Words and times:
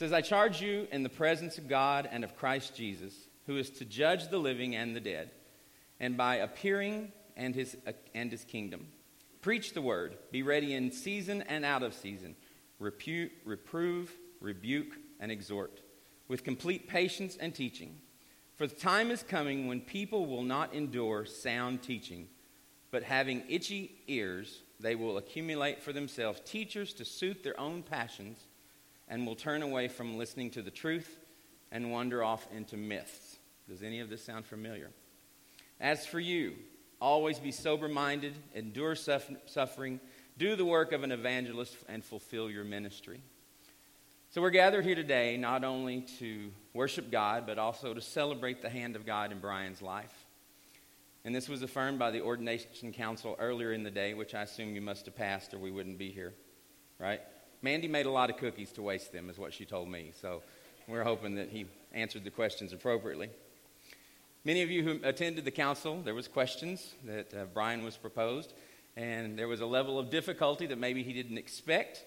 says, 0.00 0.14
I 0.14 0.22
charge 0.22 0.62
you 0.62 0.88
in 0.92 1.02
the 1.02 1.10
presence 1.10 1.58
of 1.58 1.68
God 1.68 2.08
and 2.10 2.24
of 2.24 2.34
Christ 2.34 2.74
Jesus, 2.74 3.12
who 3.46 3.58
is 3.58 3.68
to 3.68 3.84
judge 3.84 4.28
the 4.30 4.38
living 4.38 4.74
and 4.74 4.96
the 4.96 5.00
dead, 5.00 5.30
and 6.00 6.16
by 6.16 6.36
appearing 6.36 7.12
and 7.36 7.54
his, 7.54 7.76
uh, 7.86 7.92
and 8.14 8.32
his 8.32 8.42
kingdom. 8.44 8.86
Preach 9.42 9.74
the 9.74 9.82
word. 9.82 10.16
Be 10.32 10.42
ready 10.42 10.72
in 10.72 10.90
season 10.90 11.42
and 11.42 11.66
out 11.66 11.82
of 11.82 11.92
season. 11.92 12.34
Repu- 12.80 13.28
reprove, 13.44 14.10
rebuke, 14.40 14.96
and 15.20 15.30
exhort 15.30 15.82
with 16.28 16.44
complete 16.44 16.88
patience 16.88 17.36
and 17.38 17.54
teaching. 17.54 18.00
For 18.56 18.66
the 18.66 18.74
time 18.74 19.10
is 19.10 19.22
coming 19.22 19.66
when 19.66 19.82
people 19.82 20.24
will 20.24 20.44
not 20.44 20.72
endure 20.72 21.26
sound 21.26 21.82
teaching, 21.82 22.28
but 22.90 23.02
having 23.02 23.42
itchy 23.50 24.00
ears, 24.08 24.62
they 24.80 24.94
will 24.94 25.18
accumulate 25.18 25.82
for 25.82 25.92
themselves 25.92 26.40
teachers 26.46 26.94
to 26.94 27.04
suit 27.04 27.44
their 27.44 27.60
own 27.60 27.82
passions 27.82 28.46
and 29.10 29.26
will 29.26 29.34
turn 29.34 29.62
away 29.62 29.88
from 29.88 30.16
listening 30.16 30.50
to 30.52 30.62
the 30.62 30.70
truth 30.70 31.18
and 31.70 31.92
wander 31.92 32.24
off 32.24 32.46
into 32.56 32.78
myths. 32.78 33.36
Does 33.68 33.82
any 33.82 34.00
of 34.00 34.08
this 34.08 34.24
sound 34.24 34.46
familiar? 34.46 34.90
As 35.80 36.06
for 36.06 36.20
you, 36.20 36.54
always 37.00 37.38
be 37.38 37.52
sober 37.52 37.88
minded, 37.88 38.34
endure 38.54 38.94
suffering, 38.94 40.00
do 40.38 40.56
the 40.56 40.64
work 40.64 40.92
of 40.92 41.02
an 41.02 41.12
evangelist, 41.12 41.76
and 41.88 42.04
fulfill 42.04 42.50
your 42.50 42.64
ministry. 42.64 43.20
So 44.30 44.40
we're 44.40 44.50
gathered 44.50 44.84
here 44.84 44.94
today 44.94 45.36
not 45.36 45.64
only 45.64 46.02
to 46.20 46.52
worship 46.72 47.10
God, 47.10 47.46
but 47.46 47.58
also 47.58 47.92
to 47.92 48.00
celebrate 48.00 48.62
the 48.62 48.70
hand 48.70 48.94
of 48.94 49.04
God 49.04 49.32
in 49.32 49.40
Brian's 49.40 49.82
life. 49.82 50.14
And 51.24 51.34
this 51.34 51.48
was 51.48 51.62
affirmed 51.62 51.98
by 51.98 52.12
the 52.12 52.22
Ordination 52.22 52.92
Council 52.92 53.36
earlier 53.40 53.72
in 53.72 53.82
the 53.82 53.90
day, 53.90 54.14
which 54.14 54.34
I 54.34 54.42
assume 54.42 54.74
you 54.74 54.80
must 54.80 55.06
have 55.06 55.16
passed 55.16 55.52
or 55.52 55.58
we 55.58 55.70
wouldn't 55.70 55.98
be 55.98 56.10
here, 56.10 56.32
right? 56.98 57.20
Mandy 57.62 57.88
made 57.88 58.06
a 58.06 58.10
lot 58.10 58.30
of 58.30 58.38
cookies 58.38 58.72
to 58.72 58.82
waste 58.82 59.12
them, 59.12 59.28
is 59.28 59.38
what 59.38 59.52
she 59.52 59.66
told 59.66 59.88
me. 59.88 60.12
So 60.20 60.42
we're 60.88 61.04
hoping 61.04 61.34
that 61.34 61.50
he 61.50 61.66
answered 61.92 62.24
the 62.24 62.30
questions 62.30 62.72
appropriately. 62.72 63.28
Many 64.44 64.62
of 64.62 64.70
you 64.70 64.82
who 64.82 65.00
attended 65.02 65.44
the 65.44 65.50
council, 65.50 66.00
there 66.00 66.14
was 66.14 66.26
questions 66.26 66.94
that 67.04 67.34
uh, 67.34 67.44
Brian 67.52 67.84
was 67.84 67.98
proposed, 67.98 68.54
and 68.96 69.38
there 69.38 69.48
was 69.48 69.60
a 69.60 69.66
level 69.66 69.98
of 69.98 70.08
difficulty 70.08 70.66
that 70.66 70.78
maybe 70.78 71.02
he 71.02 71.12
didn't 71.12 71.36
expect, 71.36 72.02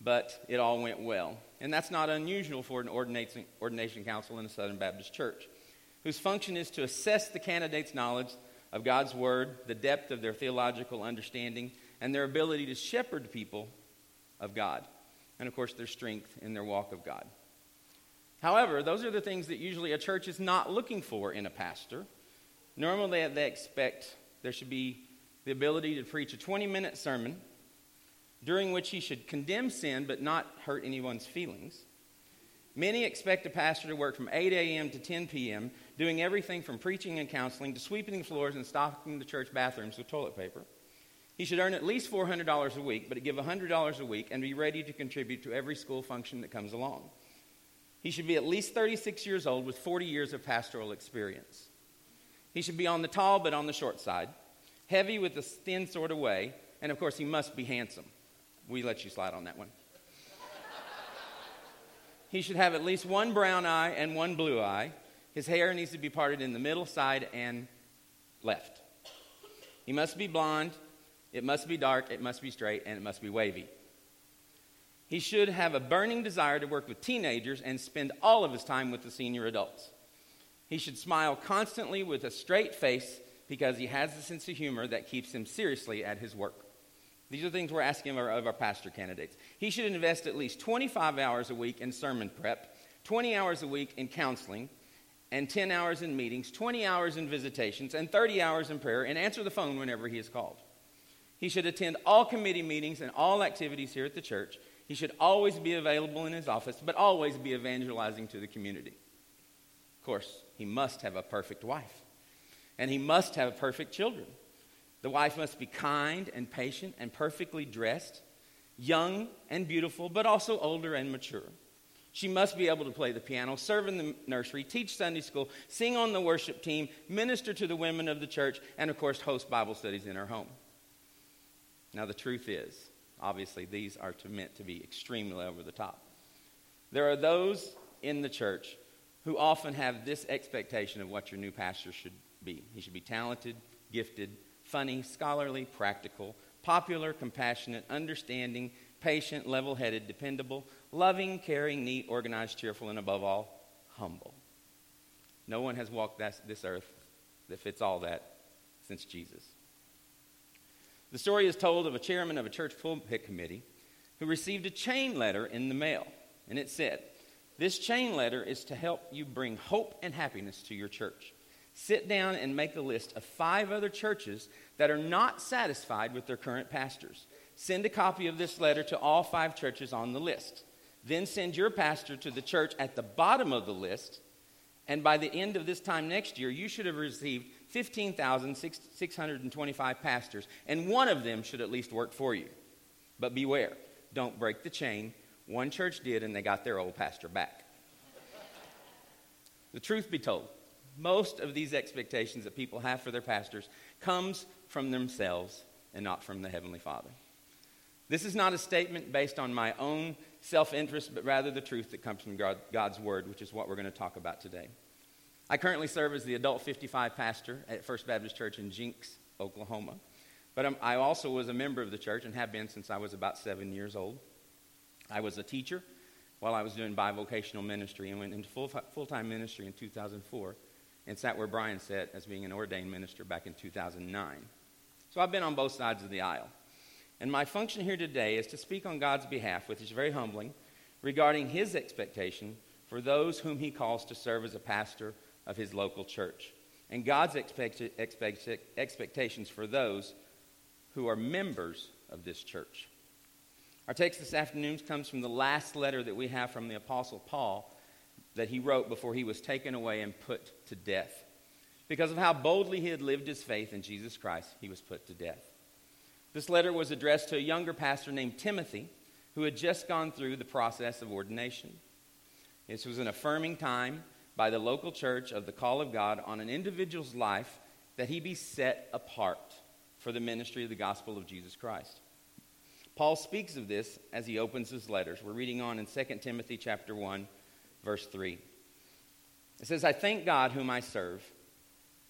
but 0.00 0.44
it 0.48 0.58
all 0.58 0.82
went 0.82 1.00
well. 1.00 1.36
And 1.60 1.72
that's 1.72 1.92
not 1.92 2.10
unusual 2.10 2.64
for 2.64 2.80
an 2.80 2.88
ordination, 2.88 3.44
ordination 3.62 4.04
council 4.04 4.40
in 4.40 4.46
a 4.46 4.48
Southern 4.48 4.78
Baptist 4.78 5.14
church, 5.14 5.48
whose 6.02 6.18
function 6.18 6.56
is 6.56 6.70
to 6.72 6.82
assess 6.82 7.28
the 7.28 7.38
candidate's 7.38 7.94
knowledge 7.94 8.34
of 8.72 8.82
God's 8.82 9.14
Word, 9.14 9.58
the 9.68 9.74
depth 9.76 10.10
of 10.10 10.20
their 10.20 10.34
theological 10.34 11.04
understanding, 11.04 11.70
and 12.00 12.12
their 12.12 12.24
ability 12.24 12.66
to 12.66 12.74
shepherd 12.74 13.30
people 13.30 13.68
of 14.40 14.54
God, 14.54 14.86
and 15.38 15.48
of 15.48 15.54
course, 15.54 15.72
their 15.74 15.86
strength 15.86 16.30
in 16.42 16.54
their 16.54 16.64
walk 16.64 16.92
of 16.92 17.04
God. 17.04 17.24
However, 18.40 18.82
those 18.82 19.04
are 19.04 19.10
the 19.10 19.20
things 19.20 19.48
that 19.48 19.58
usually 19.58 19.92
a 19.92 19.98
church 19.98 20.28
is 20.28 20.38
not 20.38 20.72
looking 20.72 21.02
for 21.02 21.32
in 21.32 21.46
a 21.46 21.50
pastor. 21.50 22.06
Normally, 22.76 23.26
they 23.28 23.46
expect 23.46 24.16
there 24.42 24.52
should 24.52 24.70
be 24.70 25.04
the 25.44 25.50
ability 25.50 25.96
to 25.96 26.04
preach 26.04 26.32
a 26.32 26.36
20 26.36 26.66
minute 26.66 26.96
sermon 26.96 27.40
during 28.44 28.72
which 28.72 28.90
he 28.90 29.00
should 29.00 29.26
condemn 29.26 29.70
sin 29.70 30.04
but 30.06 30.22
not 30.22 30.46
hurt 30.64 30.84
anyone's 30.84 31.26
feelings. 31.26 31.80
Many 32.76 33.04
expect 33.04 33.44
a 33.44 33.50
pastor 33.50 33.88
to 33.88 33.96
work 33.96 34.14
from 34.14 34.30
8 34.32 34.52
a.m. 34.52 34.88
to 34.90 35.00
10 35.00 35.26
p.m., 35.26 35.72
doing 35.98 36.22
everything 36.22 36.62
from 36.62 36.78
preaching 36.78 37.18
and 37.18 37.28
counseling 37.28 37.74
to 37.74 37.80
sweeping 37.80 38.18
the 38.18 38.24
floors 38.24 38.54
and 38.54 38.64
stocking 38.64 39.18
the 39.18 39.24
church 39.24 39.52
bathrooms 39.52 39.98
with 39.98 40.06
toilet 40.06 40.36
paper. 40.36 40.62
He 41.38 41.44
should 41.44 41.60
earn 41.60 41.72
at 41.72 41.84
least 41.84 42.10
$400 42.10 42.76
a 42.76 42.82
week, 42.82 43.08
but 43.08 43.22
give 43.22 43.36
$100 43.36 44.00
a 44.00 44.04
week 44.04 44.28
and 44.32 44.42
be 44.42 44.54
ready 44.54 44.82
to 44.82 44.92
contribute 44.92 45.44
to 45.44 45.52
every 45.52 45.76
school 45.76 46.02
function 46.02 46.40
that 46.40 46.50
comes 46.50 46.72
along. 46.72 47.08
He 48.02 48.10
should 48.10 48.26
be 48.26 48.34
at 48.34 48.44
least 48.44 48.74
36 48.74 49.24
years 49.24 49.46
old 49.46 49.64
with 49.64 49.78
40 49.78 50.04
years 50.04 50.32
of 50.32 50.44
pastoral 50.44 50.90
experience. 50.90 51.68
He 52.52 52.60
should 52.60 52.76
be 52.76 52.88
on 52.88 53.02
the 53.02 53.08
tall 53.08 53.38
but 53.38 53.54
on 53.54 53.66
the 53.66 53.72
short 53.72 54.00
side, 54.00 54.30
heavy 54.88 55.20
with 55.20 55.36
a 55.36 55.42
thin 55.42 55.86
sort 55.86 56.10
of 56.10 56.18
way, 56.18 56.54
and 56.82 56.90
of 56.90 56.98
course, 56.98 57.16
he 57.16 57.24
must 57.24 57.54
be 57.54 57.64
handsome. 57.64 58.06
We 58.68 58.82
let 58.82 59.04
you 59.04 59.10
slide 59.10 59.32
on 59.32 59.44
that 59.44 59.56
one. 59.56 59.68
he 62.30 62.42
should 62.42 62.56
have 62.56 62.74
at 62.74 62.84
least 62.84 63.06
one 63.06 63.32
brown 63.32 63.64
eye 63.64 63.90
and 63.90 64.16
one 64.16 64.34
blue 64.34 64.60
eye. 64.60 64.92
His 65.34 65.46
hair 65.46 65.72
needs 65.72 65.92
to 65.92 65.98
be 65.98 66.10
parted 66.10 66.40
in 66.40 66.52
the 66.52 66.58
middle, 66.58 66.84
side, 66.84 67.28
and 67.32 67.68
left. 68.42 68.80
He 69.86 69.92
must 69.92 70.18
be 70.18 70.26
blonde, 70.26 70.72
it 71.32 71.44
must 71.44 71.68
be 71.68 71.76
dark, 71.76 72.10
it 72.10 72.20
must 72.20 72.42
be 72.42 72.50
straight, 72.50 72.82
and 72.86 72.96
it 72.96 73.02
must 73.02 73.20
be 73.20 73.30
wavy. 73.30 73.68
He 75.06 75.20
should 75.20 75.48
have 75.48 75.74
a 75.74 75.80
burning 75.80 76.22
desire 76.22 76.58
to 76.58 76.66
work 76.66 76.86
with 76.86 77.00
teenagers 77.00 77.60
and 77.62 77.80
spend 77.80 78.12
all 78.22 78.44
of 78.44 78.52
his 78.52 78.64
time 78.64 78.90
with 78.90 79.02
the 79.02 79.10
senior 79.10 79.46
adults. 79.46 79.90
He 80.66 80.76
should 80.78 80.98
smile 80.98 81.34
constantly 81.34 82.02
with 82.02 82.24
a 82.24 82.30
straight 82.30 82.74
face 82.74 83.20
because 83.48 83.78
he 83.78 83.86
has 83.86 84.16
a 84.16 84.22
sense 84.22 84.46
of 84.48 84.56
humor 84.56 84.86
that 84.86 85.08
keeps 85.08 85.32
him 85.32 85.46
seriously 85.46 86.04
at 86.04 86.18
his 86.18 86.36
work. 86.36 86.66
These 87.30 87.44
are 87.44 87.50
things 87.50 87.72
we're 87.72 87.80
asking 87.80 88.12
of 88.12 88.18
our, 88.18 88.30
of 88.30 88.46
our 88.46 88.52
pastor 88.52 88.90
candidates. 88.90 89.36
He 89.58 89.70
should 89.70 89.86
invest 89.86 90.26
at 90.26 90.36
least 90.36 90.60
25 90.60 91.18
hours 91.18 91.50
a 91.50 91.54
week 91.54 91.80
in 91.80 91.90
sermon 91.90 92.30
prep, 92.40 92.76
20 93.04 93.34
hours 93.34 93.62
a 93.62 93.66
week 93.66 93.94
in 93.96 94.08
counseling, 94.08 94.68
and 95.30 95.48
10 95.48 95.70
hours 95.70 96.02
in 96.02 96.16
meetings, 96.16 96.50
20 96.50 96.86
hours 96.86 97.16
in 97.16 97.28
visitations, 97.28 97.94
and 97.94 98.10
30 98.10 98.40
hours 98.40 98.70
in 98.70 98.78
prayer, 98.78 99.04
and 99.04 99.18
answer 99.18 99.42
the 99.42 99.50
phone 99.50 99.78
whenever 99.78 100.08
he 100.08 100.18
is 100.18 100.28
called. 100.28 100.56
He 101.38 101.48
should 101.48 101.66
attend 101.66 101.96
all 102.04 102.24
committee 102.24 102.62
meetings 102.62 103.00
and 103.00 103.12
all 103.14 103.42
activities 103.42 103.94
here 103.94 104.04
at 104.04 104.14
the 104.14 104.20
church. 104.20 104.58
He 104.86 104.94
should 104.94 105.12
always 105.20 105.58
be 105.58 105.74
available 105.74 106.26
in 106.26 106.32
his 106.32 106.48
office, 106.48 106.80
but 106.84 106.96
always 106.96 107.36
be 107.36 107.52
evangelizing 107.52 108.28
to 108.28 108.40
the 108.40 108.46
community. 108.46 108.96
Of 110.00 110.04
course, 110.04 110.42
he 110.56 110.64
must 110.64 111.02
have 111.02 111.16
a 111.16 111.22
perfect 111.22 111.62
wife, 111.62 112.02
and 112.78 112.90
he 112.90 112.98
must 112.98 113.36
have 113.36 113.58
perfect 113.58 113.92
children. 113.92 114.26
The 115.02 115.10
wife 115.10 115.36
must 115.36 115.58
be 115.58 115.66
kind 115.66 116.28
and 116.34 116.50
patient 116.50 116.96
and 116.98 117.12
perfectly 117.12 117.64
dressed, 117.64 118.22
young 118.76 119.28
and 119.48 119.68
beautiful, 119.68 120.08
but 120.08 120.26
also 120.26 120.58
older 120.58 120.94
and 120.94 121.12
mature. 121.12 121.42
She 122.10 122.26
must 122.26 122.58
be 122.58 122.66
able 122.68 122.84
to 122.86 122.90
play 122.90 123.12
the 123.12 123.20
piano, 123.20 123.54
serve 123.54 123.86
in 123.86 123.98
the 123.98 124.16
nursery, 124.26 124.64
teach 124.64 124.96
Sunday 124.96 125.20
school, 125.20 125.50
sing 125.68 125.96
on 125.96 126.12
the 126.12 126.20
worship 126.20 126.62
team, 126.62 126.88
minister 127.08 127.54
to 127.54 127.66
the 127.68 127.76
women 127.76 128.08
of 128.08 128.18
the 128.18 128.26
church, 128.26 128.60
and 128.76 128.90
of 128.90 128.98
course, 128.98 129.20
host 129.20 129.48
Bible 129.48 129.74
studies 129.74 130.06
in 130.06 130.16
her 130.16 130.26
home. 130.26 130.48
Now, 131.94 132.06
the 132.06 132.14
truth 132.14 132.48
is, 132.48 132.90
obviously, 133.20 133.64
these 133.64 133.96
are 133.96 134.12
to, 134.12 134.28
meant 134.28 134.54
to 134.56 134.62
be 134.62 134.82
extremely 134.82 135.44
over 135.44 135.62
the 135.62 135.72
top. 135.72 136.02
There 136.92 137.10
are 137.10 137.16
those 137.16 137.72
in 138.02 138.22
the 138.22 138.28
church 138.28 138.76
who 139.24 139.36
often 139.36 139.74
have 139.74 140.04
this 140.04 140.24
expectation 140.28 141.02
of 141.02 141.08
what 141.08 141.30
your 141.30 141.40
new 141.40 141.50
pastor 141.50 141.92
should 141.92 142.12
be. 142.44 142.64
He 142.74 142.80
should 142.80 142.92
be 142.92 143.00
talented, 143.00 143.56
gifted, 143.92 144.36
funny, 144.64 145.02
scholarly, 145.02 145.64
practical, 145.64 146.36
popular, 146.62 147.12
compassionate, 147.12 147.84
understanding, 147.90 148.70
patient, 149.00 149.46
level 149.46 149.74
headed, 149.74 150.06
dependable, 150.06 150.66
loving, 150.92 151.38
caring, 151.38 151.84
neat, 151.84 152.06
organized, 152.08 152.58
cheerful, 152.58 152.90
and 152.90 152.98
above 152.98 153.22
all, 153.22 153.60
humble. 153.88 154.34
No 155.46 155.60
one 155.62 155.76
has 155.76 155.90
walked 155.90 156.18
this 156.46 156.64
earth 156.64 156.90
that 157.48 157.60
fits 157.60 157.80
all 157.80 158.00
that 158.00 158.36
since 158.86 159.04
Jesus. 159.04 159.44
The 161.10 161.18
story 161.18 161.46
is 161.46 161.56
told 161.56 161.86
of 161.86 161.94
a 161.94 161.98
chairman 161.98 162.36
of 162.36 162.44
a 162.44 162.50
church 162.50 162.74
pulpit 162.80 163.24
committee 163.24 163.62
who 164.18 164.26
received 164.26 164.66
a 164.66 164.70
chain 164.70 165.18
letter 165.18 165.46
in 165.46 165.68
the 165.68 165.74
mail. 165.74 166.06
And 166.48 166.58
it 166.58 166.68
said, 166.68 167.00
This 167.58 167.78
chain 167.78 168.14
letter 168.14 168.42
is 168.42 168.64
to 168.64 168.74
help 168.74 169.02
you 169.10 169.24
bring 169.24 169.56
hope 169.56 169.98
and 170.02 170.14
happiness 170.14 170.62
to 170.64 170.74
your 170.74 170.88
church. 170.88 171.32
Sit 171.72 172.08
down 172.08 172.34
and 172.34 172.56
make 172.56 172.76
a 172.76 172.80
list 172.80 173.14
of 173.16 173.24
five 173.24 173.70
other 173.70 173.88
churches 173.88 174.48
that 174.76 174.90
are 174.90 174.98
not 174.98 175.40
satisfied 175.40 176.12
with 176.12 176.26
their 176.26 176.36
current 176.36 176.70
pastors. 176.70 177.26
Send 177.54 177.86
a 177.86 177.90
copy 177.90 178.26
of 178.26 178.36
this 178.36 178.60
letter 178.60 178.82
to 178.84 178.98
all 178.98 179.22
five 179.22 179.54
churches 179.54 179.92
on 179.92 180.12
the 180.12 180.20
list. 180.20 180.64
Then 181.04 181.24
send 181.24 181.56
your 181.56 181.70
pastor 181.70 182.16
to 182.16 182.30
the 182.30 182.42
church 182.42 182.74
at 182.78 182.96
the 182.96 183.02
bottom 183.02 183.52
of 183.52 183.64
the 183.64 183.72
list. 183.72 184.20
And 184.88 185.04
by 185.04 185.18
the 185.18 185.32
end 185.32 185.56
of 185.56 185.66
this 185.66 185.80
time 185.80 186.08
next 186.08 186.38
year, 186.38 186.50
you 186.50 186.66
should 186.66 186.86
have 186.86 186.96
received 186.96 187.46
15,625 187.68 190.02
pastors, 190.02 190.48
and 190.66 190.88
one 190.88 191.08
of 191.08 191.24
them 191.24 191.42
should 191.42 191.60
at 191.60 191.70
least 191.70 191.92
work 191.92 192.12
for 192.12 192.34
you. 192.34 192.48
But 193.20 193.34
beware, 193.34 193.72
don't 194.14 194.38
break 194.38 194.62
the 194.62 194.70
chain. 194.70 195.12
One 195.46 195.70
church 195.70 196.00
did, 196.00 196.22
and 196.22 196.34
they 196.34 196.40
got 196.42 196.64
their 196.64 196.78
old 196.78 196.96
pastor 196.96 197.28
back. 197.28 197.64
the 199.72 199.80
truth 199.80 200.10
be 200.10 200.18
told, 200.18 200.48
most 200.96 201.40
of 201.40 201.52
these 201.54 201.74
expectations 201.74 202.44
that 202.44 202.56
people 202.56 202.80
have 202.80 203.02
for 203.02 203.10
their 203.10 203.20
pastors 203.20 203.68
comes 204.00 204.46
from 204.68 204.90
themselves 204.90 205.64
and 205.94 206.04
not 206.04 206.24
from 206.24 206.42
the 206.42 206.48
Heavenly 206.48 206.78
Father. 206.78 207.10
This 208.08 208.24
is 208.24 208.34
not 208.34 208.54
a 208.54 208.58
statement 208.58 209.12
based 209.12 209.38
on 209.38 209.52
my 209.52 209.74
own 209.78 210.16
self 210.40 210.72
interest, 210.72 211.14
but 211.14 211.24
rather 211.24 211.50
the 211.50 211.60
truth 211.60 211.90
that 211.90 212.02
comes 212.02 212.22
from 212.22 212.36
God, 212.36 212.56
God's 212.72 212.98
Word, 212.98 213.28
which 213.28 213.42
is 213.42 213.52
what 213.52 213.68
we're 213.68 213.76
going 213.76 213.84
to 213.84 213.90
talk 213.90 214.16
about 214.16 214.40
today. 214.40 214.68
I 215.50 215.56
currently 215.56 215.86
serve 215.86 216.12
as 216.12 216.24
the 216.24 216.34
adult 216.34 216.60
55 216.60 217.16
pastor 217.16 217.64
at 217.68 217.84
First 217.84 218.06
Baptist 218.06 218.36
Church 218.36 218.58
in 218.58 218.70
Jenks, 218.70 219.16
Oklahoma. 219.40 219.94
But 220.54 220.66
I'm, 220.66 220.76
i 220.82 220.96
also 220.96 221.30
was 221.30 221.48
a 221.48 221.54
member 221.54 221.80
of 221.80 221.90
the 221.90 221.96
church 221.96 222.26
and 222.26 222.34
have 222.34 222.52
been 222.52 222.68
since 222.68 222.90
I 222.90 222.98
was 222.98 223.14
about 223.14 223.38
seven 223.38 223.72
years 223.72 223.96
old. 223.96 224.18
I 225.10 225.20
was 225.20 225.38
a 225.38 225.42
teacher 225.42 225.82
while 226.40 226.54
I 226.54 226.62
was 226.62 226.74
doing 226.74 226.94
bivocational 226.94 227.64
ministry 227.64 228.10
and 228.10 228.18
went 228.18 228.34
into 228.34 228.48
full, 228.48 228.68
full-time 228.68 229.28
ministry 229.28 229.66
in 229.66 229.72
2004 229.72 230.56
and 231.06 231.18
sat 231.18 231.38
where 231.38 231.46
Brian 231.46 231.78
sat 231.78 232.10
as 232.12 232.26
being 232.26 232.44
an 232.44 232.52
ordained 232.52 232.90
minister 232.90 233.24
back 233.24 233.46
in 233.46 233.54
2009. 233.54 234.36
So 235.08 235.22
I've 235.22 235.32
been 235.32 235.42
on 235.42 235.54
both 235.54 235.72
sides 235.72 236.02
of 236.02 236.10
the 236.10 236.20
aisle. 236.20 236.48
And 237.20 237.32
my 237.32 237.46
function 237.46 237.82
here 237.82 237.96
today 237.96 238.36
is 238.36 238.46
to 238.48 238.58
speak 238.58 238.84
on 238.84 238.98
God's 238.98 239.24
behalf, 239.24 239.66
which 239.66 239.80
is 239.80 239.90
very 239.90 240.10
humbling, 240.10 240.52
regarding 241.00 241.48
his 241.48 241.74
expectation 241.74 242.58
for 242.86 243.00
those 243.00 243.38
whom 243.38 243.58
he 243.58 243.70
calls 243.70 244.04
to 244.04 244.14
serve 244.14 244.44
as 244.44 244.54
a 244.54 244.60
pastor 244.60 245.14
of 245.48 245.56
his 245.56 245.74
local 245.74 246.04
church, 246.04 246.52
and 246.90 247.04
God's 247.04 247.34
expect, 247.34 247.80
expect, 247.80 248.48
expectations 248.76 249.48
for 249.48 249.66
those 249.66 250.14
who 250.94 251.08
are 251.08 251.16
members 251.16 251.88
of 252.10 252.22
this 252.22 252.42
church. 252.44 252.88
Our 253.88 253.94
text 253.94 254.20
this 254.20 254.34
afternoon 254.34 254.78
comes 254.78 255.08
from 255.08 255.22
the 255.22 255.28
last 255.28 255.74
letter 255.74 256.02
that 256.02 256.14
we 256.14 256.28
have 256.28 256.50
from 256.50 256.68
the 256.68 256.76
Apostle 256.76 257.18
Paul 257.18 257.74
that 258.34 258.48
he 258.48 258.60
wrote 258.60 258.88
before 258.88 259.14
he 259.14 259.24
was 259.24 259.40
taken 259.40 259.74
away 259.74 260.02
and 260.02 260.18
put 260.20 260.52
to 260.66 260.76
death. 260.76 261.24
Because 261.88 262.10
of 262.10 262.18
how 262.18 262.34
boldly 262.34 262.80
he 262.80 262.88
had 262.88 263.00
lived 263.00 263.26
his 263.26 263.42
faith 263.42 263.72
in 263.72 263.80
Jesus 263.80 264.16
Christ, 264.18 264.54
he 264.60 264.68
was 264.68 264.82
put 264.82 265.06
to 265.06 265.14
death. 265.14 265.50
This 266.34 266.50
letter 266.50 266.72
was 266.72 266.90
addressed 266.90 267.30
to 267.30 267.36
a 267.36 267.40
younger 267.40 267.72
pastor 267.72 268.12
named 268.12 268.36
Timothy 268.38 268.90
who 269.34 269.42
had 269.42 269.56
just 269.56 269.88
gone 269.88 270.12
through 270.12 270.36
the 270.36 270.44
process 270.44 271.00
of 271.00 271.10
ordination. 271.10 271.70
This 272.68 272.84
was 272.84 272.98
an 272.98 273.08
affirming 273.08 273.56
time 273.56 274.04
by 274.38 274.50
the 274.50 274.58
local 274.60 274.92
church 274.92 275.32
of 275.32 275.46
the 275.46 275.52
call 275.52 275.80
of 275.80 275.92
God 275.92 276.22
on 276.24 276.38
an 276.38 276.48
individual's 276.48 277.12
life 277.12 277.58
that 277.96 278.08
he 278.08 278.20
be 278.20 278.34
set 278.34 278.88
apart 278.92 279.52
for 279.98 280.12
the 280.12 280.20
ministry 280.20 280.62
of 280.62 280.70
the 280.70 280.76
gospel 280.76 281.18
of 281.18 281.26
Jesus 281.26 281.56
Christ. 281.56 281.98
Paul 282.94 283.16
speaks 283.16 283.56
of 283.56 283.66
this 283.66 283.98
as 284.12 284.28
he 284.28 284.38
opens 284.38 284.70
his 284.70 284.88
letters. 284.88 285.18
We're 285.24 285.32
reading 285.32 285.60
on 285.60 285.80
in 285.80 285.86
2 285.86 286.04
Timothy 286.22 286.56
chapter 286.56 286.94
1 286.94 287.26
verse 287.84 288.06
3. 288.06 288.38
It 289.60 289.66
says, 289.66 289.82
"I 289.82 289.92
thank 289.92 290.24
God 290.24 290.52
whom 290.52 290.70
I 290.70 290.80
serve, 290.80 291.28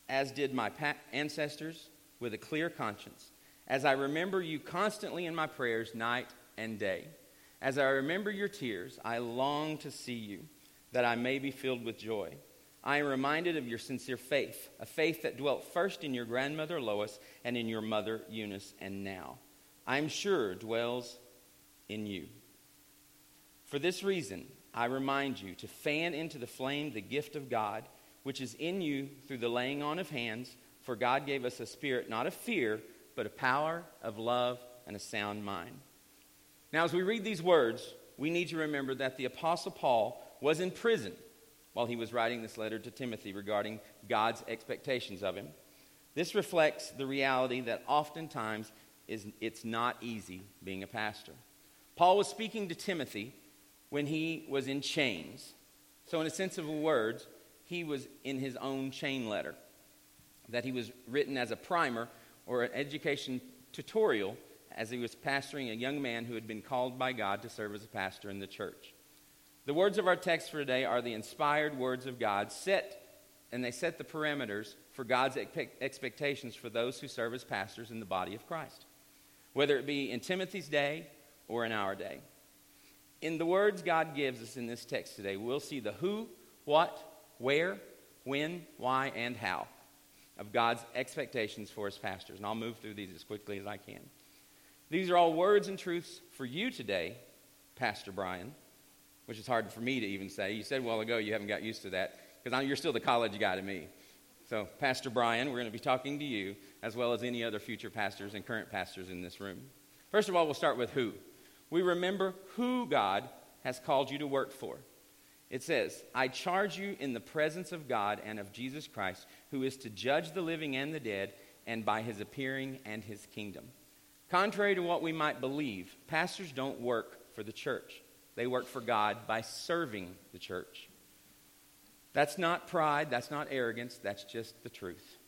as 0.07 0.31
did 0.31 0.53
my 0.53 0.71
ancestors 1.15 1.89
with 2.21 2.35
a 2.35 2.39
clear 2.39 2.69
conscience, 2.69 3.33
as 3.67 3.87
I 3.87 3.93
remember 3.93 4.43
you 4.43 4.61
constantly 4.61 5.25
in 5.25 5.35
my 5.35 5.47
prayers 5.47 5.95
night 5.95 6.29
and 6.59 6.79
day. 6.79 7.09
As 7.63 7.79
I 7.79 7.85
remember 7.85 8.31
your 8.31 8.49
tears, 8.49 8.99
I 9.03 9.17
long 9.17 9.79
to 9.79 9.91
see 9.91 10.13
you, 10.13 10.47
that 10.93 11.05
I 11.05 11.15
may 11.15 11.39
be 11.39 11.51
filled 11.51 11.85
with 11.85 11.99
joy." 11.99 12.37
I 12.85 12.99
am 12.99 13.07
reminded 13.07 13.57
of 13.57 13.67
your 13.67 13.79
sincere 13.79 14.17
faith, 14.17 14.71
a 14.79 14.87
faith 14.87 15.23
that 15.23 15.37
dwelt 15.37 15.65
first 15.65 16.05
in 16.05 16.15
your 16.15 16.25
grandmother 16.25 16.81
Lois 16.81 17.19
and 17.45 17.57
in 17.57 17.69
your 17.69 17.83
mother 17.83 18.25
Eunice, 18.29 18.75
and 18.81 19.05
now 19.05 19.39
I'm 19.87 20.09
sure 20.09 20.55
dwells 20.55 21.19
in 21.89 22.07
you. 22.07 22.29
For 23.65 23.79
this 23.79 24.03
reason, 24.03 24.47
I 24.73 24.85
remind 24.85 25.41
you 25.41 25.55
to 25.57 25.67
fan 25.67 26.15
into 26.15 26.39
the 26.39 26.47
flame 26.47 26.93
the 26.93 27.01
gift 27.01 27.37
of 27.37 27.51
God, 27.51 27.89
which 28.23 28.41
is 28.41 28.55
in 28.55 28.81
you 28.81 29.09
through 29.27 29.39
the 29.39 29.49
laying 29.49 29.83
on 29.83 29.99
of 29.99 30.11
hands. 30.11 30.57
For 30.83 30.95
God 30.95 31.27
gave 31.27 31.45
us 31.45 31.61
a 31.61 31.67
spirit 31.67 32.09
not 32.09 32.27
of 32.27 32.35
fear, 32.35 32.81
but 33.15 33.27
of 33.27 33.37
power, 33.37 33.85
of 34.03 34.19
love, 34.19 34.65
and 34.87 34.95
a 34.95 35.01
sound 35.01 35.45
mind. 35.45 35.81
Now, 36.73 36.85
as 36.85 36.93
we 36.93 37.03
read 37.03 37.25
these 37.25 37.43
words, 37.43 37.95
we 38.17 38.31
need 38.31 38.49
to 38.49 38.57
remember 38.57 38.95
that 38.95 39.17
the 39.17 39.25
Apostle 39.25 39.73
Paul 39.73 40.23
was 40.41 40.61
in 40.61 40.71
prison 40.71 41.13
while 41.73 41.87
he 41.87 41.97
was 41.97 42.13
writing 42.13 42.43
this 42.43 42.59
letter 42.59 42.79
to 42.79 42.91
Timothy 42.91 43.33
regarding 43.33 43.81
God's 44.09 44.43
expectations 44.49 45.23
of 45.23 45.37
him. 45.37 45.49
This 46.15 46.35
reflects 46.35 46.91
the 46.91 47.07
reality 47.07 47.61
that 47.63 47.85
oftentimes 47.87 48.73
is 49.07 49.27
it's 49.41 49.65
not 49.65 49.97
easy 50.01 50.43
being 50.63 50.83
a 50.83 50.87
pastor. 50.87 51.33
Paul 51.97 52.17
was 52.17 52.29
speaking 52.29 52.69
to 52.69 52.75
Timothy 52.75 53.35
when 53.91 54.07
he 54.07 54.47
was 54.49 54.69
in 54.69 54.81
chains. 54.81 55.55
So, 56.07 56.21
in 56.21 56.27
a 56.27 56.31
sense 56.31 56.59
of 56.59 56.67
words, 56.67 57.27
he 57.65 57.85
was 57.85 58.09
in 58.25 58.39
his 58.39 58.57
own 58.57 58.91
chain 58.91 59.29
letter 59.29 59.55
that 60.49 60.65
he 60.65 60.73
was 60.73 60.91
written 61.07 61.37
as 61.37 61.51
a 61.51 61.57
primer 61.57 62.09
or 62.47 62.65
an 62.65 62.71
education 62.73 63.41
tutorial 63.73 64.37
as 64.73 64.91
he 64.91 64.99
was 64.99 65.15
pastoring 65.15 65.71
a 65.71 65.75
young 65.75 66.01
man 66.01 66.25
who 66.25 66.35
had 66.35 66.47
been 66.47 66.63
called 66.63 66.99
by 66.99 67.13
God 67.13 67.43
to 67.43 67.51
serve 67.51 67.75
as 67.75 67.85
a 67.85 67.89
pastor 67.89 68.31
in 68.31 68.39
the 68.39 68.47
church. 68.47 68.95
The 69.69 69.75
words 69.75 69.99
of 69.99 70.07
our 70.07 70.17
text 70.17 70.51
for 70.51 70.57
today 70.57 70.87
are 70.87 71.03
the 71.03 71.13
inspired 71.13 71.77
words 71.77 72.07
of 72.07 72.19
God, 72.19 72.51
set 72.51 73.05
and 73.53 73.63
they 73.63 73.71
set 73.71 73.99
the 73.99 74.05
parameters 74.05 74.77
for 74.93 75.05
God's 75.05 75.37
expectations 75.83 76.55
for 76.55 76.71
those 76.71 76.99
who 76.99 77.07
serve 77.07 77.35
as 77.35 77.45
pastors 77.45 77.91
in 77.91 78.01
the 78.01 78.07
body 78.07 78.35
of 78.35 78.47
Christ 78.47 78.87
whether 79.53 79.77
it 79.77 79.87
be 79.87 80.11
in 80.11 80.21
Timothy's 80.21 80.69
day 80.69 81.07
or 81.49 81.67
in 81.67 81.73
our 81.73 81.95
day. 81.95 82.21
In 83.21 83.37
the 83.37 83.45
words 83.45 83.83
God 83.83 84.15
gives 84.15 84.41
us 84.41 84.57
in 84.57 84.67
this 84.67 84.87
text 84.87 85.17
today, 85.17 85.37
we'll 85.37 85.61
see 85.61 85.81
the 85.81 85.93
who, 85.93 86.29
what, 86.65 86.97
where, 87.37 87.79
when, 88.25 88.65
why, 88.79 89.13
and 89.15 89.37
how 89.37 89.67
of 90.39 90.51
God's 90.51 90.83
expectations 90.95 91.71
for 91.71 91.85
his 91.85 91.99
pastors. 91.99 92.39
And 92.39 92.47
I'll 92.47 92.55
move 92.55 92.79
through 92.79 92.95
these 92.95 93.15
as 93.15 93.23
quickly 93.23 93.59
as 93.59 93.67
I 93.67 93.77
can. 93.77 94.01
These 94.89 95.11
are 95.11 95.17
all 95.19 95.35
words 95.35 95.69
and 95.69 95.79
truths 95.79 96.23
for 96.39 96.47
you 96.47 96.71
today, 96.71 97.19
Pastor 97.77 98.13
Brian, 98.13 98.55
which 99.29 99.39
is 99.39 99.47
hard 99.47 99.71
for 99.71 99.81
me 99.81 100.01
to 100.01 100.07
even 100.07 100.31
say. 100.31 100.53
You 100.53 100.63
said 100.63 100.81
a 100.81 100.83
while 100.83 101.01
ago 101.01 101.19
you 101.19 101.35
haven't 101.35 101.49
got 101.49 101.63
used 101.63 101.83
to 101.83 101.91
that 101.91 102.19
because 102.43 102.65
you're 102.65 102.77
still 102.77 102.95
the 102.95 102.99
college 102.99 103.39
guy 103.39 103.57
to 103.57 103.61
me. 103.61 103.87
So, 104.49 104.67
Pastor 104.81 105.11
Brian, 105.11 105.49
we're 105.49 105.57
going 105.57 105.67
to 105.67 105.71
be 105.71 105.79
talking 105.79 106.19
to 106.19 106.25
you 106.25 106.57
as 106.83 106.97
well 106.97 107.13
as 107.13 107.23
any 107.23 107.45
other 107.45 107.59
future 107.59 107.91
pastors 107.91 108.33
and 108.33 108.47
current 108.47 108.71
pastors 108.71 109.11
in 109.11 109.21
this 109.21 109.39
room. 109.39 109.59
First 110.11 110.31
of 110.31 110.35
all, 110.35 110.47
we'll 110.47 110.55
start 110.55 110.79
with 110.79 110.89
who. 110.93 111.13
We 111.69 111.83
remember 111.83 112.35
who 112.57 112.87
God 112.87 113.29
has 113.65 113.79
called 113.79 114.11
you 114.11 114.17
to 114.21 114.27
work 114.27 114.51
for. 114.51 114.79
It 115.51 115.63
says, 115.63 116.03
I 116.15 116.29
charge 116.29 116.79
you 116.79 116.97
in 116.99 117.13
the 117.13 117.21
presence 117.21 117.71
of 117.71 117.87
God 117.87 118.23
and 118.25 118.39
of 118.39 118.51
Jesus 118.51 118.89
Christ, 118.89 119.27
who 119.51 119.63
is 119.63 119.77
to 119.79 119.91
judge 119.91 120.33
the 120.33 120.41
living 120.41 120.75
and 120.75 120.95
the 120.95 121.01
dead, 121.01 121.35
and 121.67 121.85
by 121.85 122.01
his 122.01 122.23
appearing 122.23 122.79
and 122.87 123.05
his 123.05 123.27
kingdom. 123.27 123.67
Contrary 124.31 124.75
to 124.75 124.81
what 124.83 125.03
we 125.03 125.13
might 125.13 125.43
believe, 125.43 125.95
pastors 126.07 126.51
don't 126.51 126.81
work 126.81 127.35
for 127.35 127.43
the 127.43 127.53
church, 127.53 128.03
they 128.39 128.47
work 128.47 128.67
for 128.67 128.81
God 128.81 129.27
by 129.27 129.41
serving 129.41 130.15
the 130.33 130.39
church. 130.39 130.89
That's 132.13 132.39
not 132.39 132.69
pride, 132.69 133.11
that's 133.11 133.33
not 133.33 133.49
arrogance, 133.51 133.99
that's 134.01 134.23
just 134.23 134.63
the 134.63 134.69
truth. 134.69 135.19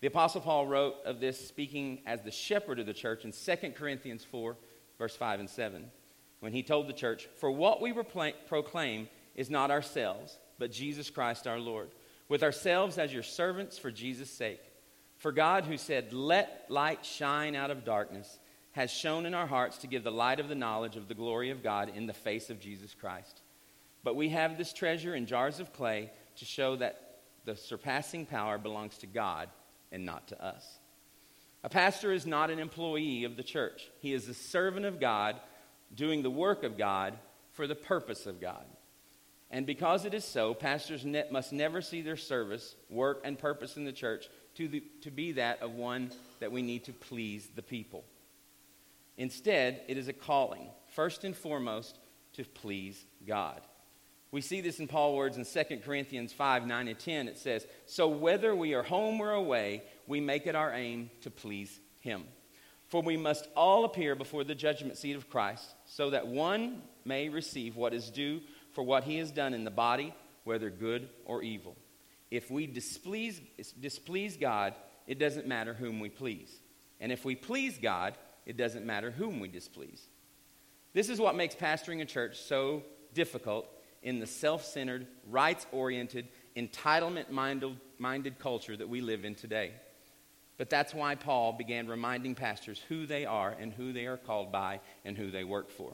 The 0.00 0.06
Apostle 0.06 0.40
Paul 0.40 0.68
wrote 0.68 0.94
of 1.04 1.18
this 1.18 1.44
speaking 1.48 2.02
as 2.06 2.22
the 2.22 2.30
shepherd 2.30 2.78
of 2.78 2.86
the 2.86 2.94
church 2.94 3.24
in 3.24 3.32
2 3.32 3.72
Corinthians 3.72 4.22
4, 4.22 4.56
verse 4.96 5.16
5 5.16 5.40
and 5.40 5.50
7, 5.50 5.90
when 6.38 6.52
he 6.52 6.62
told 6.62 6.86
the 6.86 6.92
church, 6.92 7.28
For 7.34 7.50
what 7.50 7.82
we 7.82 7.92
proclaim 7.92 9.08
is 9.34 9.50
not 9.50 9.72
ourselves, 9.72 10.38
but 10.56 10.70
Jesus 10.70 11.10
Christ 11.10 11.48
our 11.48 11.58
Lord, 11.58 11.90
with 12.28 12.44
ourselves 12.44 12.96
as 12.96 13.12
your 13.12 13.24
servants 13.24 13.76
for 13.76 13.90
Jesus' 13.90 14.30
sake. 14.30 14.60
For 15.16 15.32
God, 15.32 15.64
who 15.64 15.76
said, 15.76 16.12
Let 16.12 16.66
light 16.68 17.04
shine 17.04 17.56
out 17.56 17.72
of 17.72 17.84
darkness, 17.84 18.38
has 18.72 18.90
shone 18.90 19.26
in 19.26 19.34
our 19.34 19.46
hearts 19.46 19.78
to 19.78 19.86
give 19.86 20.04
the 20.04 20.12
light 20.12 20.40
of 20.40 20.48
the 20.48 20.54
knowledge 20.54 20.96
of 20.96 21.08
the 21.08 21.14
glory 21.14 21.50
of 21.50 21.62
God 21.62 21.92
in 21.94 22.06
the 22.06 22.12
face 22.12 22.50
of 22.50 22.60
Jesus 22.60 22.94
Christ. 22.94 23.40
But 24.04 24.16
we 24.16 24.30
have 24.30 24.56
this 24.56 24.72
treasure 24.72 25.14
in 25.14 25.26
jars 25.26 25.60
of 25.60 25.72
clay 25.72 26.10
to 26.36 26.44
show 26.44 26.76
that 26.76 27.18
the 27.44 27.56
surpassing 27.56 28.26
power 28.26 28.58
belongs 28.58 28.98
to 28.98 29.06
God 29.06 29.48
and 29.90 30.04
not 30.04 30.28
to 30.28 30.44
us. 30.44 30.78
A 31.62 31.68
pastor 31.68 32.12
is 32.12 32.26
not 32.26 32.50
an 32.50 32.58
employee 32.58 33.24
of 33.24 33.36
the 33.36 33.42
church, 33.42 33.90
he 34.00 34.12
is 34.12 34.28
a 34.28 34.34
servant 34.34 34.86
of 34.86 35.00
God 35.00 35.36
doing 35.94 36.22
the 36.22 36.30
work 36.30 36.62
of 36.62 36.78
God 36.78 37.18
for 37.52 37.66
the 37.66 37.74
purpose 37.74 38.26
of 38.26 38.40
God. 38.40 38.64
And 39.50 39.66
because 39.66 40.04
it 40.04 40.14
is 40.14 40.24
so, 40.24 40.54
pastors 40.54 41.04
ne- 41.04 41.24
must 41.30 41.52
never 41.52 41.82
see 41.82 42.02
their 42.02 42.16
service, 42.16 42.76
work, 42.88 43.20
and 43.24 43.36
purpose 43.36 43.76
in 43.76 43.84
the 43.84 43.92
church 43.92 44.28
to, 44.54 44.68
the, 44.68 44.82
to 45.02 45.10
be 45.10 45.32
that 45.32 45.60
of 45.60 45.72
one 45.72 46.12
that 46.38 46.52
we 46.52 46.62
need 46.62 46.84
to 46.84 46.92
please 46.92 47.48
the 47.56 47.62
people. 47.62 48.04
Instead, 49.20 49.82
it 49.86 49.98
is 49.98 50.08
a 50.08 50.14
calling, 50.14 50.66
first 50.94 51.24
and 51.24 51.36
foremost, 51.36 51.98
to 52.32 52.42
please 52.42 53.04
God. 53.26 53.60
We 54.30 54.40
see 54.40 54.62
this 54.62 54.80
in 54.80 54.88
Paul's 54.88 55.14
words 55.14 55.36
in 55.36 55.44
2 55.44 55.76
Corinthians 55.84 56.32
5 56.32 56.66
9 56.66 56.88
and 56.88 56.98
10. 56.98 57.28
It 57.28 57.36
says, 57.36 57.66
So 57.84 58.08
whether 58.08 58.56
we 58.56 58.72
are 58.72 58.82
home 58.82 59.20
or 59.20 59.32
away, 59.32 59.82
we 60.06 60.22
make 60.22 60.46
it 60.46 60.54
our 60.54 60.72
aim 60.72 61.10
to 61.20 61.30
please 61.30 61.80
him. 62.00 62.24
For 62.88 63.02
we 63.02 63.18
must 63.18 63.46
all 63.54 63.84
appear 63.84 64.14
before 64.14 64.42
the 64.42 64.54
judgment 64.54 64.96
seat 64.96 65.16
of 65.16 65.28
Christ, 65.28 65.66
so 65.84 66.08
that 66.08 66.26
one 66.26 66.80
may 67.04 67.28
receive 67.28 67.76
what 67.76 67.92
is 67.92 68.08
due 68.08 68.40
for 68.72 68.82
what 68.82 69.04
he 69.04 69.18
has 69.18 69.30
done 69.30 69.52
in 69.52 69.64
the 69.64 69.70
body, 69.70 70.14
whether 70.44 70.70
good 70.70 71.10
or 71.26 71.42
evil. 71.42 71.76
If 72.30 72.50
we 72.50 72.66
displease, 72.66 73.38
displease 73.78 74.38
God, 74.38 74.72
it 75.06 75.18
doesn't 75.18 75.46
matter 75.46 75.74
whom 75.74 76.00
we 76.00 76.08
please. 76.08 76.50
And 77.00 77.12
if 77.12 77.22
we 77.22 77.34
please 77.34 77.76
God, 77.76 78.16
it 78.46 78.56
doesn't 78.56 78.84
matter 78.84 79.10
whom 79.10 79.40
we 79.40 79.48
displease. 79.48 80.08
This 80.92 81.08
is 81.08 81.20
what 81.20 81.36
makes 81.36 81.54
pastoring 81.54 82.00
a 82.00 82.04
church 82.04 82.38
so 82.40 82.82
difficult 83.14 83.68
in 84.02 84.18
the 84.18 84.26
self 84.26 84.64
centered, 84.64 85.06
rights 85.28 85.66
oriented, 85.72 86.28
entitlement 86.56 87.30
minded 87.98 88.38
culture 88.38 88.76
that 88.76 88.88
we 88.88 89.00
live 89.00 89.24
in 89.24 89.34
today. 89.34 89.72
But 90.56 90.68
that's 90.68 90.92
why 90.92 91.14
Paul 91.14 91.52
began 91.52 91.88
reminding 91.88 92.34
pastors 92.34 92.82
who 92.88 93.06
they 93.06 93.24
are 93.24 93.56
and 93.58 93.72
who 93.72 93.92
they 93.92 94.06
are 94.06 94.18
called 94.18 94.52
by 94.52 94.80
and 95.04 95.16
who 95.16 95.30
they 95.30 95.44
work 95.44 95.70
for. 95.70 95.92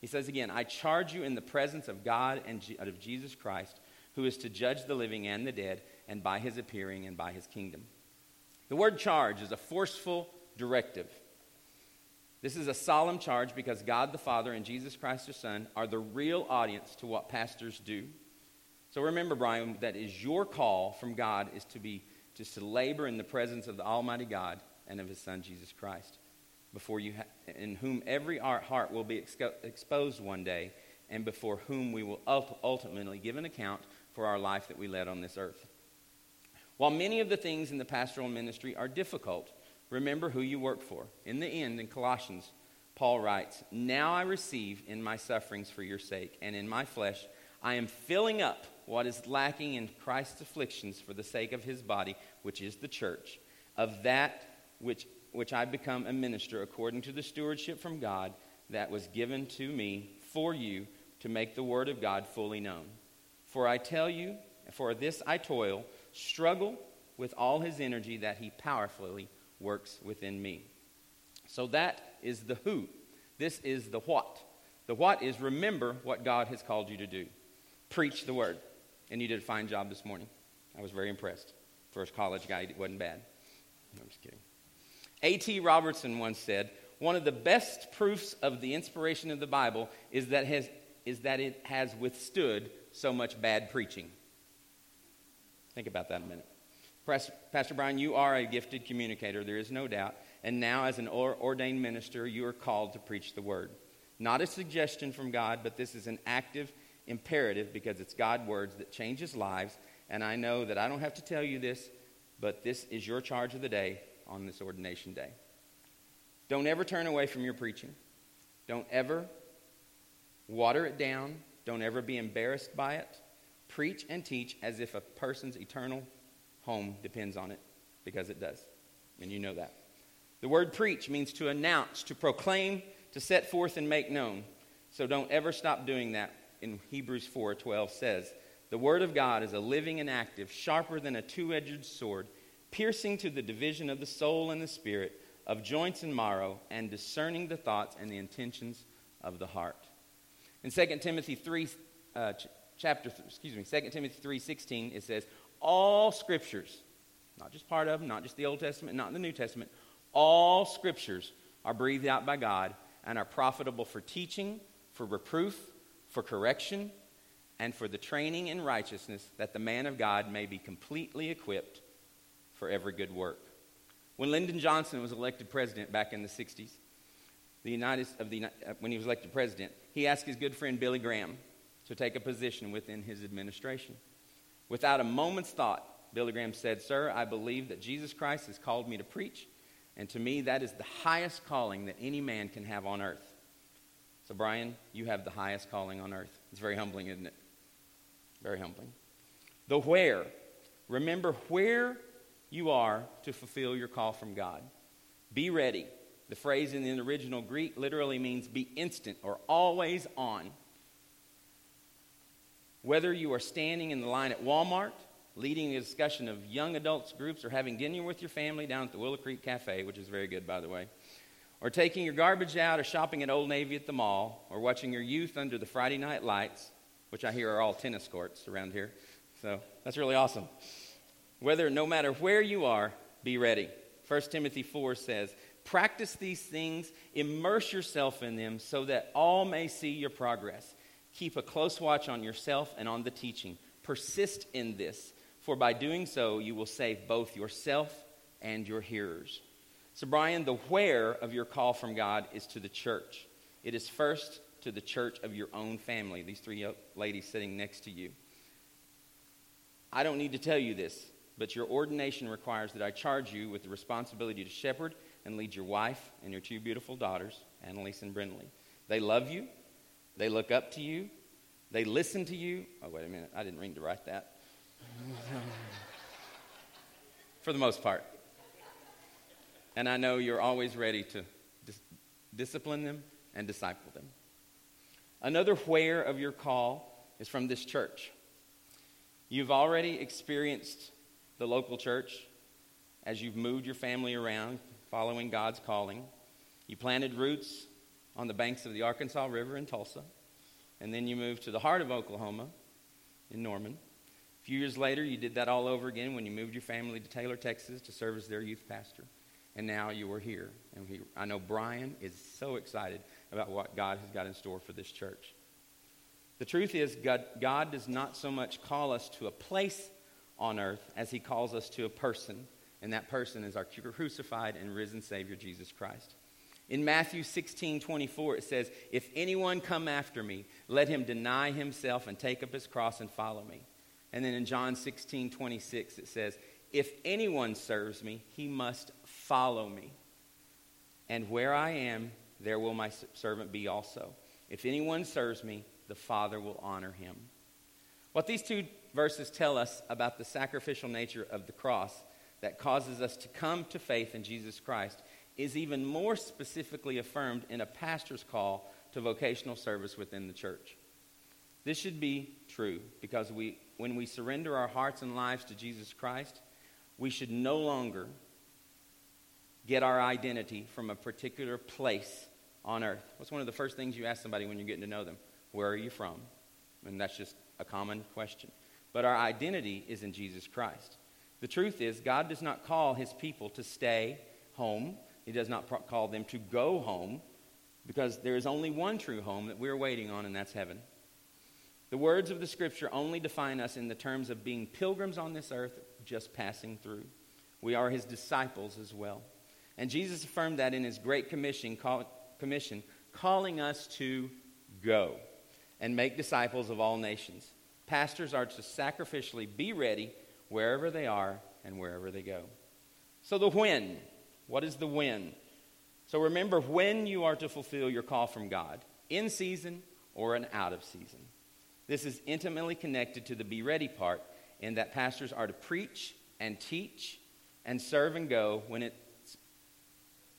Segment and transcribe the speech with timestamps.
[0.00, 3.80] He says again, I charge you in the presence of God and of Jesus Christ,
[4.14, 7.32] who is to judge the living and the dead, and by his appearing and by
[7.32, 7.84] his kingdom.
[8.68, 11.10] The word charge is a forceful directive.
[12.40, 15.86] This is a solemn charge because God the Father and Jesus Christ the Son are
[15.86, 18.04] the real audience to what pastors do.
[18.90, 22.04] So remember, Brian, that is your call from God is to be
[22.34, 25.72] just to labor in the presence of the Almighty God and of His Son Jesus
[25.72, 26.18] Christ,
[26.72, 30.72] before you, ha- in whom every heart will be exco- exposed one day,
[31.10, 32.20] and before whom we will
[32.62, 35.66] ultimately give an account for our life that we led on this earth.
[36.76, 39.50] While many of the things in the pastoral ministry are difficult,
[39.90, 41.06] remember who you work for.
[41.24, 42.50] In the end, in Colossians,
[42.94, 47.26] Paul writes, Now I receive in my sufferings for your sake, and in my flesh
[47.62, 51.82] I am filling up what is lacking in Christ's afflictions for the sake of his
[51.82, 53.38] body, which is the church,
[53.76, 54.42] of that
[54.80, 58.32] which, which I become a minister according to the stewardship from God
[58.70, 60.86] that was given to me for you
[61.20, 62.84] to make the word of God fully known.
[63.46, 64.36] For I tell you,
[64.72, 66.76] for this I toil, struggle
[67.16, 69.28] with all his energy that he powerfully
[69.60, 70.66] works within me.
[71.46, 72.88] So that is the who.
[73.38, 74.38] This is the what.
[74.86, 77.26] The what is remember what God has called you to do.
[77.90, 78.58] Preach the word.
[79.10, 80.28] And you did a fine job this morning.
[80.76, 81.54] I was very impressed.
[81.92, 83.22] First college guy, it wasn't bad.
[83.94, 84.38] No, I'm just kidding.
[85.22, 85.60] A.T.
[85.60, 90.28] Robertson once said, One of the best proofs of the inspiration of the Bible is
[90.28, 90.68] that, has,
[91.04, 94.10] is that it has withstood so much bad preaching.
[95.74, 96.47] Think about that a minute.
[97.08, 100.14] Pastor Brian, you are a gifted communicator, there is no doubt.
[100.44, 103.70] And now, as an ordained minister, you are called to preach the word.
[104.18, 106.72] Not a suggestion from God, but this is an active
[107.06, 109.78] imperative because it's God's words that changes lives.
[110.10, 111.88] And I know that I don't have to tell you this,
[112.40, 115.30] but this is your charge of the day on this ordination day.
[116.48, 117.94] Don't ever turn away from your preaching.
[118.66, 119.26] Don't ever
[120.46, 121.36] water it down.
[121.64, 123.16] Don't ever be embarrassed by it.
[123.68, 126.02] Preach and teach as if a person's eternal
[126.68, 127.58] home depends on it,
[128.04, 128.62] because it does.
[129.22, 129.72] And you know that.
[130.42, 132.82] The word preach means to announce, to proclaim,
[133.12, 134.44] to set forth and make known.
[134.90, 136.30] So don't ever stop doing that.
[136.60, 138.34] In Hebrews 4:12 says,
[138.68, 142.28] "The word of God is a living and active, sharper than a two-edged sword,
[142.70, 146.90] piercing to the division of the soul and the spirit, of joints and marrow, and
[146.90, 148.84] discerning the thoughts and the intentions
[149.22, 149.88] of the heart."
[150.62, 151.66] In 2 Timothy 3
[152.14, 152.34] uh,
[152.76, 155.26] chapter excuse me, 2 Timothy 3:16 it says,
[155.60, 156.82] "All scriptures,
[157.38, 159.70] not just part of them, not just the Old Testament, not the New Testament,
[160.12, 161.32] all scriptures
[161.64, 162.74] are breathed out by God
[163.04, 164.60] and are profitable for teaching,
[164.92, 165.58] for reproof,
[166.08, 166.90] for correction,
[167.58, 171.82] and for the training in righteousness, that the man of God may be completely equipped
[172.54, 173.38] for every good work.
[174.16, 176.70] When Lyndon Johnson was elected president back in the 60s,
[177.62, 178.48] the United, of the, uh,
[178.80, 181.36] when he was elected president, he asked his good friend Billy Graham
[181.86, 183.96] to take a position within his administration.
[184.68, 185.84] Without a moment's thought,
[186.14, 189.46] Billy Graham said, Sir, I believe that Jesus Christ has called me to preach,
[189.96, 193.34] and to me, that is the highest calling that any man can have on earth.
[194.26, 196.38] So, Brian, you have the highest calling on earth.
[196.52, 197.34] It's very humbling, isn't it?
[198.42, 198.92] Very humbling.
[199.68, 200.26] The where.
[200.88, 201.96] Remember where
[202.50, 204.62] you are to fulfill your call from God.
[205.32, 205.86] Be ready.
[206.28, 210.50] The phrase in the original Greek literally means be instant or always on.
[212.88, 214.92] Whether you are standing in the line at Walmart,
[215.36, 218.92] leading a discussion of young adults groups, or having dinner with your family down at
[218.92, 220.88] the Willow Creek Cafe, which is very good, by the way,
[221.60, 224.90] or taking your garbage out, or shopping at Old Navy at the mall, or watching
[224.90, 226.70] your youth under the Friday night lights,
[227.10, 228.90] which I hear are all tennis courts around here.
[229.42, 230.48] So that's really awesome.
[231.40, 233.68] Whether, no matter where you are, be ready.
[234.06, 235.34] 1 Timothy 4 says,
[235.66, 240.74] Practice these things, immerse yourself in them, so that all may see your progress.
[241.18, 243.58] Keep a close watch on yourself and on the teaching.
[243.82, 247.92] Persist in this, for by doing so, you will save both yourself
[248.40, 249.40] and your hearers.
[249.94, 253.26] So, Brian, the where of your call from God is to the church.
[253.64, 257.80] It is first to the church of your own family, these three ladies sitting next
[257.84, 258.10] to you.
[259.92, 261.04] I don't need to tell you this,
[261.36, 264.94] but your ordination requires that I charge you with the responsibility to shepherd
[265.24, 268.46] and lead your wife and your two beautiful daughters, Annalise and Brindley.
[268.86, 269.48] They love you,
[270.18, 271.08] they look up to you,
[271.70, 272.66] they listen to you.
[272.82, 274.32] Oh, wait a minute, I didn't mean to write that.
[277.42, 278.04] For the most part.
[279.76, 281.24] And I know you're always ready to
[281.64, 281.80] dis-
[282.34, 284.08] discipline them and disciple them.
[285.22, 288.10] Another where of your call is from this church.
[289.28, 290.90] You've already experienced
[291.38, 292.26] the local church
[293.04, 294.58] as you've moved your family around
[294.90, 296.04] following God's calling.
[296.66, 297.66] You planted roots
[298.18, 300.02] on the banks of the Arkansas River in Tulsa.
[300.80, 302.48] And then you moved to the heart of Oklahoma
[303.30, 303.78] in Norman.
[304.40, 307.00] A few years later, you did that all over again when you moved your family
[307.00, 309.04] to Taylor, Texas to serve as their youth pastor.
[309.56, 310.50] And now you are here.
[310.76, 313.00] And he, I know Brian is so excited
[313.32, 315.34] about what God has got in store for this church.
[316.38, 319.90] The truth is, God, God does not so much call us to a place
[320.38, 322.46] on earth as he calls us to a person,
[322.80, 326.14] and that person is our crucified and risen Savior, Jesus Christ.
[326.68, 332.06] In Matthew 16 24, it says, If anyone come after me, let him deny himself
[332.06, 333.62] and take up his cross and follow me.
[334.12, 336.38] And then in John 16 26, it says,
[336.72, 339.92] If anyone serves me, he must follow me.
[341.08, 344.14] And where I am, there will my servant be also.
[344.50, 347.16] If anyone serves me, the Father will honor him.
[348.12, 351.94] What these two verses tell us about the sacrificial nature of the cross
[352.40, 355.02] that causes us to come to faith in Jesus Christ
[355.38, 360.76] is even more specifically affirmed in a pastor's call to vocational service within the church.
[361.64, 365.92] This should be true because we, when we surrender our hearts and lives to Jesus
[365.92, 366.40] Christ,
[366.98, 368.08] we should no longer
[369.66, 372.26] get our identity from a particular place
[372.64, 373.04] on earth.
[373.18, 375.16] What's one of the first things you ask somebody when you're getting to know them?
[375.52, 376.16] Where are you from?
[376.84, 378.50] And that's just a common question.
[378.92, 380.96] But our identity is in Jesus Christ.
[381.40, 384.18] The truth is, God does not call his people to stay
[384.54, 384.96] home
[385.28, 387.20] he does not pro- call them to go home
[387.86, 390.78] because there is only one true home that we're waiting on, and that's heaven.
[391.90, 395.34] The words of the scripture only define us in the terms of being pilgrims on
[395.34, 397.04] this earth, just passing through.
[397.60, 399.20] We are his disciples as well.
[399.76, 402.82] And Jesus affirmed that in his great commission, call, commission
[403.12, 404.30] calling us to
[404.82, 405.16] go
[405.78, 407.46] and make disciples of all nations.
[407.86, 410.10] Pastors are to sacrificially be ready
[410.48, 412.44] wherever they are and wherever they go.
[413.20, 413.98] So, the when
[414.48, 415.32] what is the when?
[416.08, 419.82] So remember when you are to fulfill your call from God in season
[420.14, 421.20] or an out of season.
[421.86, 424.22] This is intimately connected to the be ready part
[424.60, 427.20] in that pastors are to preach and teach
[427.64, 429.36] and serve and go when it's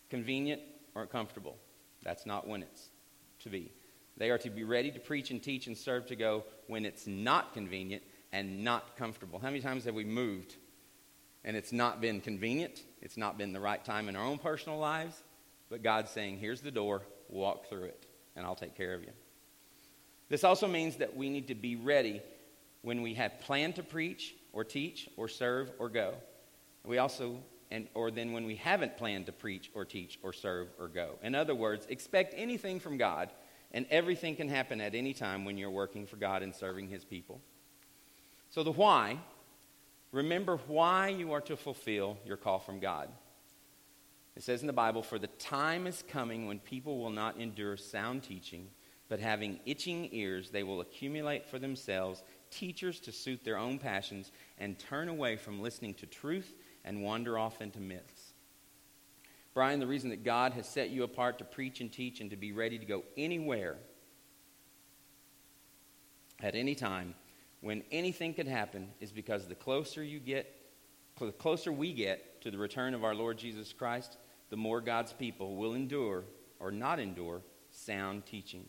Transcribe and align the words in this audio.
convenient 0.10 0.62
or 0.96 1.06
comfortable. 1.06 1.56
That's 2.04 2.26
not 2.26 2.48
when 2.48 2.64
it's 2.64 2.90
to 3.44 3.50
be. 3.50 3.72
They 4.18 4.32
are 4.32 4.38
to 4.40 4.50
be 4.50 4.64
ready 4.64 4.92
to 4.92 5.00
preach 5.00 5.32
and 5.32 5.42
teach 5.42 5.68
and 5.68 5.78
serve 5.78 6.08
to 6.08 6.16
go 6.16 6.44
when 6.68 6.86
it's 6.86 7.08
not 7.08 7.54
convenient 7.54 8.04
and 8.32 8.64
not 8.64 8.98
comfortable. 8.98 9.40
How 9.40 9.48
many 9.48 9.62
times 9.62 9.86
have 9.86 9.96
we 9.96 10.04
moved 10.04 10.56
and 11.44 11.56
it's 11.56 11.72
not 11.72 12.02
been 12.02 12.22
convenient 12.22 12.84
it's 13.02 13.18
not 13.18 13.38
been 13.38 13.54
the 13.54 13.60
right 13.60 13.84
time 13.84 14.10
in 14.10 14.16
our 14.16 14.26
own 14.26 14.38
personal 14.38 14.78
lives, 14.78 15.24
but 15.70 15.84
God's 15.84 16.12
saying, 16.12 16.38
here's 16.38 16.62
the 16.62 16.72
door, 16.72 17.02
walk 17.30 17.70
through 17.70 17.86
it, 17.86 18.08
and 18.36 18.46
I'll 18.46 18.56
take 18.56 18.76
care 18.76 18.94
of 18.94 19.02
you. 19.02 19.12
This 20.30 20.44
also 20.44 20.68
means 20.68 20.98
that 20.98 21.16
we 21.16 21.30
need 21.30 21.48
to 21.48 21.56
be 21.56 21.76
ready 21.76 22.22
when 22.82 23.02
we 23.02 23.16
have 23.16 23.40
planned 23.42 23.76
to 23.76 23.84
preach 23.84 24.36
or 24.54 24.64
teach 24.64 25.10
or 25.18 25.28
serve 25.28 25.72
or 25.80 25.90
go. 25.90 26.14
We 26.86 26.98
also, 26.98 27.40
and, 27.72 27.88
or 27.94 28.12
then 28.12 28.32
when 28.32 28.46
we 28.46 28.56
haven't 28.56 28.98
planned 28.98 29.26
to 29.26 29.32
preach 29.32 29.72
or 29.74 29.86
teach 29.86 30.20
or 30.22 30.34
serve 30.34 30.70
or 30.80 30.88
go. 30.88 31.18
In 31.24 31.36
other 31.36 31.56
words, 31.56 31.86
expect 31.90 32.34
anything 32.38 32.80
from 32.80 32.98
God, 32.98 33.30
and 33.72 33.86
everything 33.90 34.36
can 34.36 34.50
happen 34.50 34.82
at 34.82 34.96
any 34.96 35.14
time 35.14 35.46
when 35.46 35.58
you're 35.58 35.70
working 35.70 36.06
for 36.06 36.16
God 36.16 36.42
and 36.42 36.56
serving 36.56 36.90
His 36.90 37.04
people. 37.04 37.42
So 38.50 38.64
the 38.64 38.72
why 38.72 39.20
Remember 40.12 40.58
why 40.68 41.10
you 41.10 41.34
are 41.34 41.42
to 41.42 41.56
fulfill 41.56 42.18
your 42.26 42.38
call 42.38 42.60
from 42.60 42.80
God. 42.80 43.10
It 44.36 44.44
says 44.44 44.62
in 44.62 44.68
the 44.68 44.74
Bible, 44.74 45.04
For 45.04 45.20
the 45.20 45.28
time 45.28 45.86
is 45.86 46.04
coming 46.08 46.48
when 46.48 46.60
people 46.60 47.00
will 47.00 47.12
not 47.12 47.38
endure 47.38 47.78
sound 47.78 48.24
teaching, 48.24 48.70
but 49.08 49.20
having 49.20 49.60
itching 49.66 50.10
ears, 50.12 50.50
they 50.50 50.64
will 50.64 50.82
accumulate 50.82 51.46
for 51.46 51.60
themselves 51.60 52.24
teachers 52.50 53.00
to 53.02 53.12
suit 53.12 53.44
their 53.44 53.58
own 53.58 53.78
passions 53.78 54.32
and 54.58 54.80
turn 54.80 55.10
away 55.10 55.36
from 55.36 55.62
listening 55.62 55.94
to 55.96 56.06
truth 56.06 56.54
and 56.84 57.04
wander 57.04 57.38
off 57.38 57.62
into 57.62 57.80
myths. 57.80 58.34
Brian, 59.54 59.80
the 59.80 59.88
reason 59.88 60.10
that 60.12 60.24
God 60.24 60.54
has 60.54 60.68
set 60.68 60.90
you 60.90 61.04
apart 61.04 61.38
to 61.40 61.44
preach 61.44 61.82
and 61.82 61.92
teach 61.92 62.22
and 62.22 62.30
to 62.30 62.38
be 62.38 62.52
ready 62.52 62.80
to 62.80 62.86
go 62.86 63.04
anywhere 63.18 63.78
at 66.42 66.56
any 66.56 66.76
time 66.76 67.14
when 67.62 67.84
anything 67.92 68.34
could 68.34 68.48
happen 68.48 68.90
is 69.00 69.12
because 69.12 69.48
the 69.48 69.56
closer 69.56 70.04
you 70.04 70.20
get, 70.20 70.56
the 71.20 71.32
closer 71.32 71.72
we 71.72 71.94
get 71.94 72.42
to 72.42 72.52
the 72.52 72.58
return 72.58 72.94
of 72.94 73.04
our 73.04 73.14
Lord 73.16 73.38
Jesus 73.38 73.74
Christ, 73.74 74.18
the 74.50 74.58
more 74.58 74.82
God's 74.82 75.14
people 75.14 75.56
will 75.56 75.74
endure 75.74 76.24
or 76.60 76.72
not 76.72 77.00
endure 77.00 77.42
sound 77.72 78.26
teaching. 78.26 78.66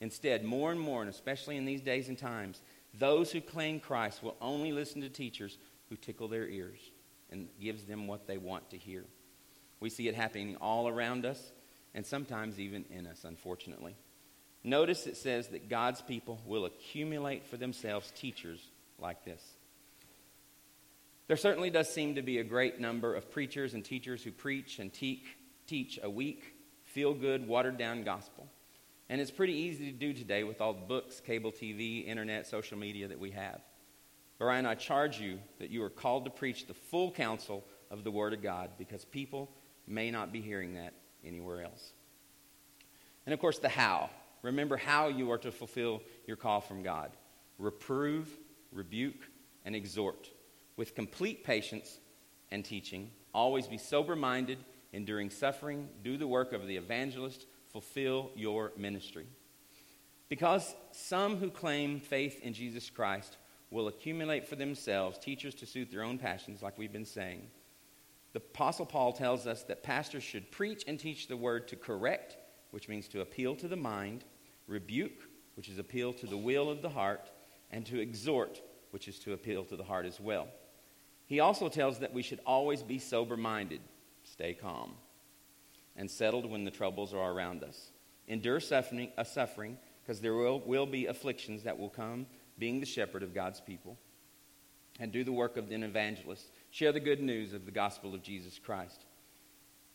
Instead, 0.00 0.44
more 0.44 0.70
and 0.70 0.80
more, 0.80 1.00
and 1.00 1.10
especially 1.10 1.56
in 1.56 1.64
these 1.64 1.80
days 1.80 2.08
and 2.08 2.16
times, 2.16 2.60
those 2.94 3.32
who 3.32 3.40
claim 3.40 3.80
Christ 3.80 4.22
will 4.22 4.36
only 4.40 4.72
listen 4.72 5.00
to 5.00 5.08
teachers 5.08 5.58
who 5.88 5.96
tickle 5.96 6.28
their 6.28 6.46
ears 6.46 6.78
and 7.30 7.48
gives 7.60 7.84
them 7.84 8.06
what 8.06 8.26
they 8.26 8.38
want 8.38 8.70
to 8.70 8.78
hear. 8.78 9.04
We 9.80 9.90
see 9.90 10.08
it 10.08 10.14
happening 10.14 10.56
all 10.60 10.88
around 10.88 11.26
us 11.26 11.52
and 11.94 12.06
sometimes 12.06 12.60
even 12.60 12.84
in 12.90 13.06
us, 13.06 13.24
unfortunately. 13.24 13.96
Notice 14.68 15.06
it 15.06 15.16
says 15.16 15.48
that 15.48 15.70
God's 15.70 16.02
people 16.02 16.38
will 16.44 16.66
accumulate 16.66 17.46
for 17.46 17.56
themselves 17.56 18.10
teachers 18.10 18.60
like 18.98 19.24
this. 19.24 19.42
There 21.26 21.38
certainly 21.38 21.70
does 21.70 21.88
seem 21.88 22.16
to 22.16 22.22
be 22.22 22.38
a 22.38 22.44
great 22.44 22.78
number 22.78 23.14
of 23.14 23.30
preachers 23.30 23.72
and 23.72 23.82
teachers 23.82 24.22
who 24.22 24.30
preach 24.30 24.78
and 24.78 24.92
teach, 24.92 25.24
teach 25.66 25.98
a 26.02 26.10
weak, 26.10 26.54
feel 26.84 27.14
good, 27.14 27.48
watered 27.48 27.78
down 27.78 28.02
gospel. 28.02 28.46
And 29.08 29.22
it's 29.22 29.30
pretty 29.30 29.54
easy 29.54 29.90
to 29.90 29.96
do 29.96 30.12
today 30.12 30.44
with 30.44 30.60
all 30.60 30.74
the 30.74 30.86
books, 30.86 31.20
cable 31.20 31.50
TV, 31.50 32.06
internet, 32.06 32.46
social 32.46 32.76
media 32.76 33.08
that 33.08 33.18
we 33.18 33.30
have. 33.30 33.60
Brian, 34.38 34.66
I 34.66 34.74
charge 34.74 35.18
you 35.18 35.38
that 35.60 35.70
you 35.70 35.82
are 35.82 35.90
called 35.90 36.26
to 36.26 36.30
preach 36.30 36.66
the 36.66 36.74
full 36.74 37.10
counsel 37.10 37.64
of 37.90 38.04
the 38.04 38.10
Word 38.10 38.34
of 38.34 38.42
God 38.42 38.72
because 38.78 39.06
people 39.06 39.50
may 39.86 40.10
not 40.10 40.30
be 40.30 40.42
hearing 40.42 40.74
that 40.74 40.92
anywhere 41.24 41.62
else. 41.62 41.92
And 43.24 43.32
of 43.32 43.40
course, 43.40 43.58
the 43.58 43.70
how. 43.70 44.10
Remember 44.42 44.76
how 44.76 45.08
you 45.08 45.30
are 45.30 45.38
to 45.38 45.52
fulfill 45.52 46.02
your 46.26 46.36
call 46.36 46.60
from 46.60 46.82
God 46.82 47.10
reprove, 47.58 48.28
rebuke, 48.72 49.28
and 49.64 49.74
exhort 49.74 50.30
with 50.76 50.94
complete 50.94 51.44
patience 51.44 51.98
and 52.50 52.64
teaching. 52.64 53.10
Always 53.34 53.66
be 53.66 53.78
sober 53.78 54.14
minded, 54.16 54.58
enduring 54.92 55.30
suffering, 55.30 55.88
do 56.02 56.16
the 56.16 56.26
work 56.26 56.52
of 56.52 56.66
the 56.66 56.76
evangelist, 56.76 57.46
fulfill 57.72 58.30
your 58.34 58.72
ministry. 58.76 59.26
Because 60.28 60.74
some 60.92 61.36
who 61.36 61.50
claim 61.50 62.00
faith 62.00 62.40
in 62.42 62.52
Jesus 62.52 62.90
Christ 62.90 63.36
will 63.70 63.88
accumulate 63.88 64.46
for 64.46 64.56
themselves 64.56 65.18
teachers 65.18 65.54
to 65.56 65.66
suit 65.66 65.90
their 65.90 66.02
own 66.02 66.18
passions, 66.18 66.62
like 66.62 66.78
we've 66.78 66.92
been 66.92 67.04
saying. 67.04 67.42
The 68.32 68.40
Apostle 68.40 68.86
Paul 68.86 69.12
tells 69.12 69.46
us 69.46 69.62
that 69.64 69.82
pastors 69.82 70.22
should 70.22 70.50
preach 70.50 70.84
and 70.86 70.98
teach 70.98 71.28
the 71.28 71.36
word 71.36 71.68
to 71.68 71.76
correct, 71.76 72.36
which 72.70 72.88
means 72.88 73.08
to 73.08 73.20
appeal 73.20 73.54
to 73.56 73.68
the 73.68 73.76
mind, 73.76 74.24
rebuke, 74.66 75.28
which 75.54 75.68
is 75.68 75.78
appeal 75.78 76.12
to 76.12 76.26
the 76.26 76.36
will 76.36 76.70
of 76.70 76.82
the 76.82 76.88
heart, 76.88 77.30
and 77.70 77.84
to 77.86 78.00
exhort, 78.00 78.60
which 78.90 79.08
is 79.08 79.18
to 79.20 79.32
appeal 79.32 79.64
to 79.64 79.76
the 79.76 79.84
heart 79.84 80.06
as 80.06 80.20
well. 80.20 80.48
He 81.26 81.40
also 81.40 81.68
tells 81.68 81.98
that 81.98 82.14
we 82.14 82.22
should 82.22 82.40
always 82.46 82.82
be 82.82 82.98
sober 82.98 83.36
minded, 83.36 83.80
stay 84.22 84.54
calm, 84.54 84.94
and 85.96 86.10
settled 86.10 86.50
when 86.50 86.64
the 86.64 86.70
troubles 86.70 87.12
are 87.12 87.32
around 87.32 87.62
us. 87.62 87.90
Endure 88.26 88.60
suffering, 88.60 89.10
a 89.16 89.24
suffering 89.24 89.78
because 90.08 90.22
there 90.22 90.34
will, 90.34 90.60
will 90.60 90.86
be 90.86 91.04
afflictions 91.04 91.64
that 91.64 91.78
will 91.78 91.90
come, 91.90 92.24
being 92.58 92.80
the 92.80 92.86
shepherd 92.86 93.22
of 93.22 93.34
God's 93.34 93.60
people. 93.60 93.98
And 94.98 95.12
do 95.12 95.22
the 95.22 95.32
work 95.32 95.58
of 95.58 95.70
an 95.70 95.82
evangelist. 95.82 96.50
Share 96.70 96.92
the 96.92 96.98
good 96.98 97.20
news 97.20 97.52
of 97.52 97.66
the 97.66 97.70
gospel 97.70 98.14
of 98.14 98.22
Jesus 98.22 98.58
Christ. 98.58 99.04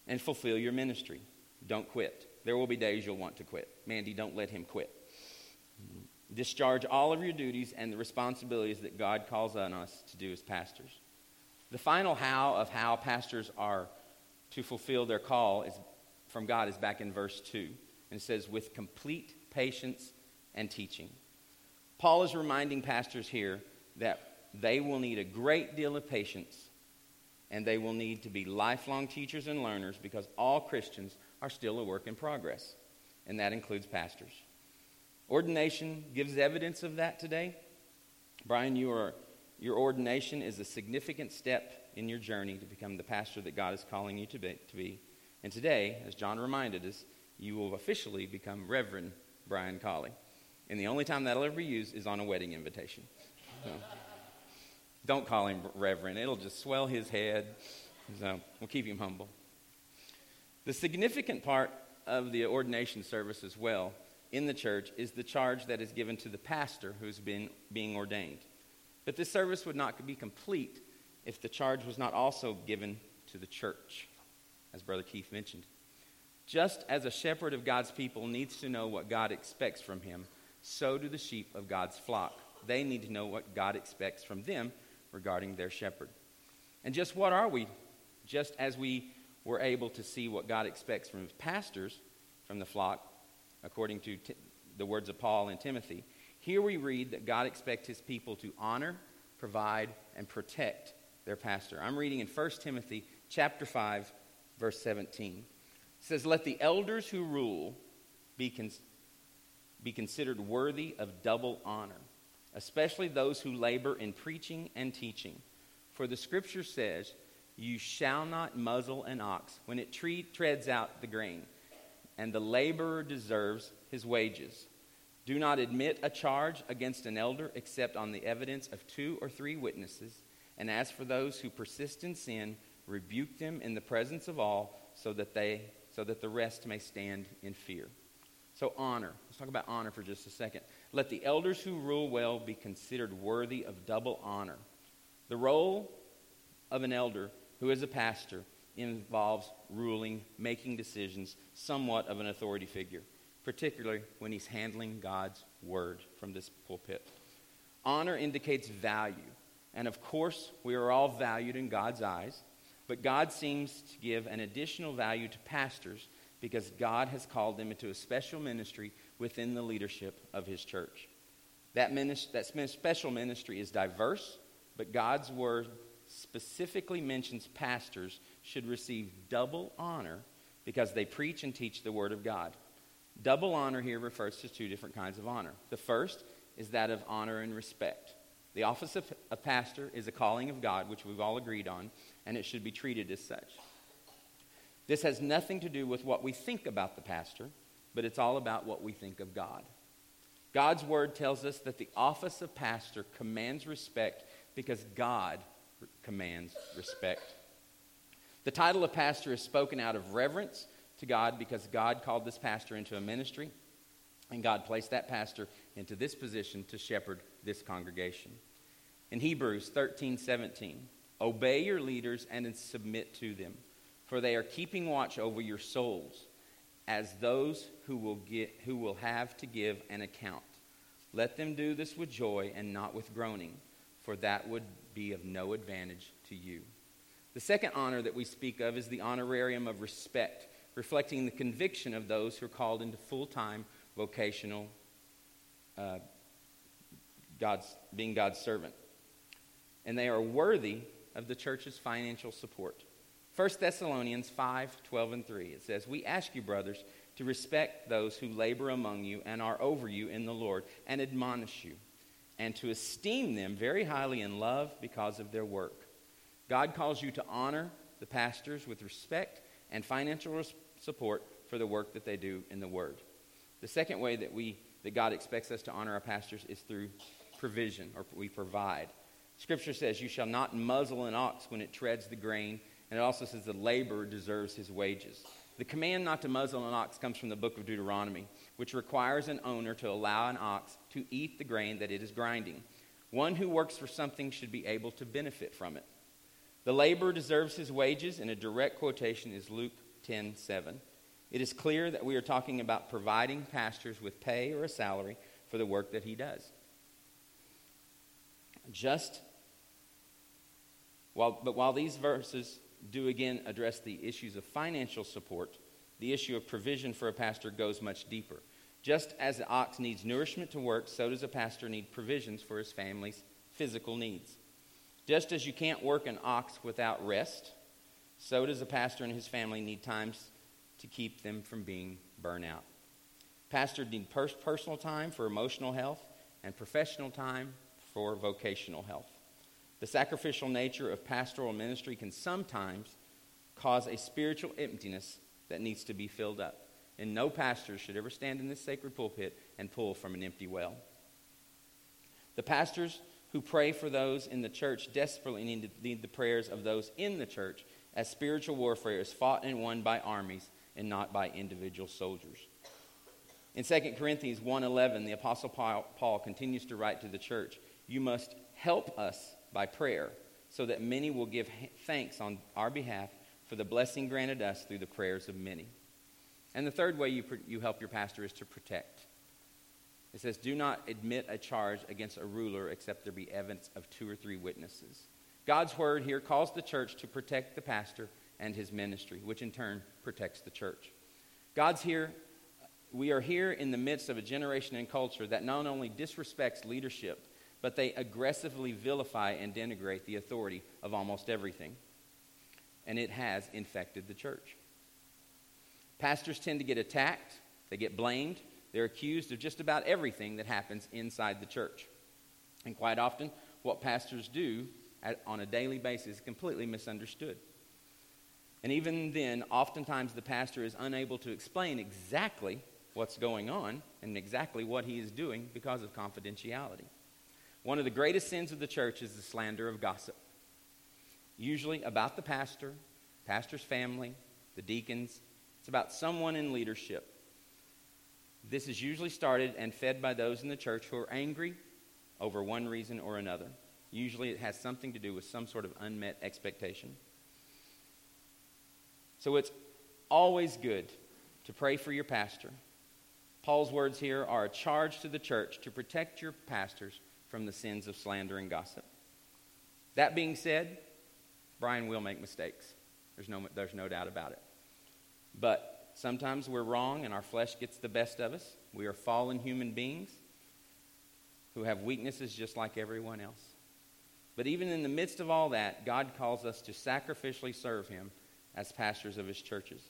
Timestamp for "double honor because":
179.30-180.94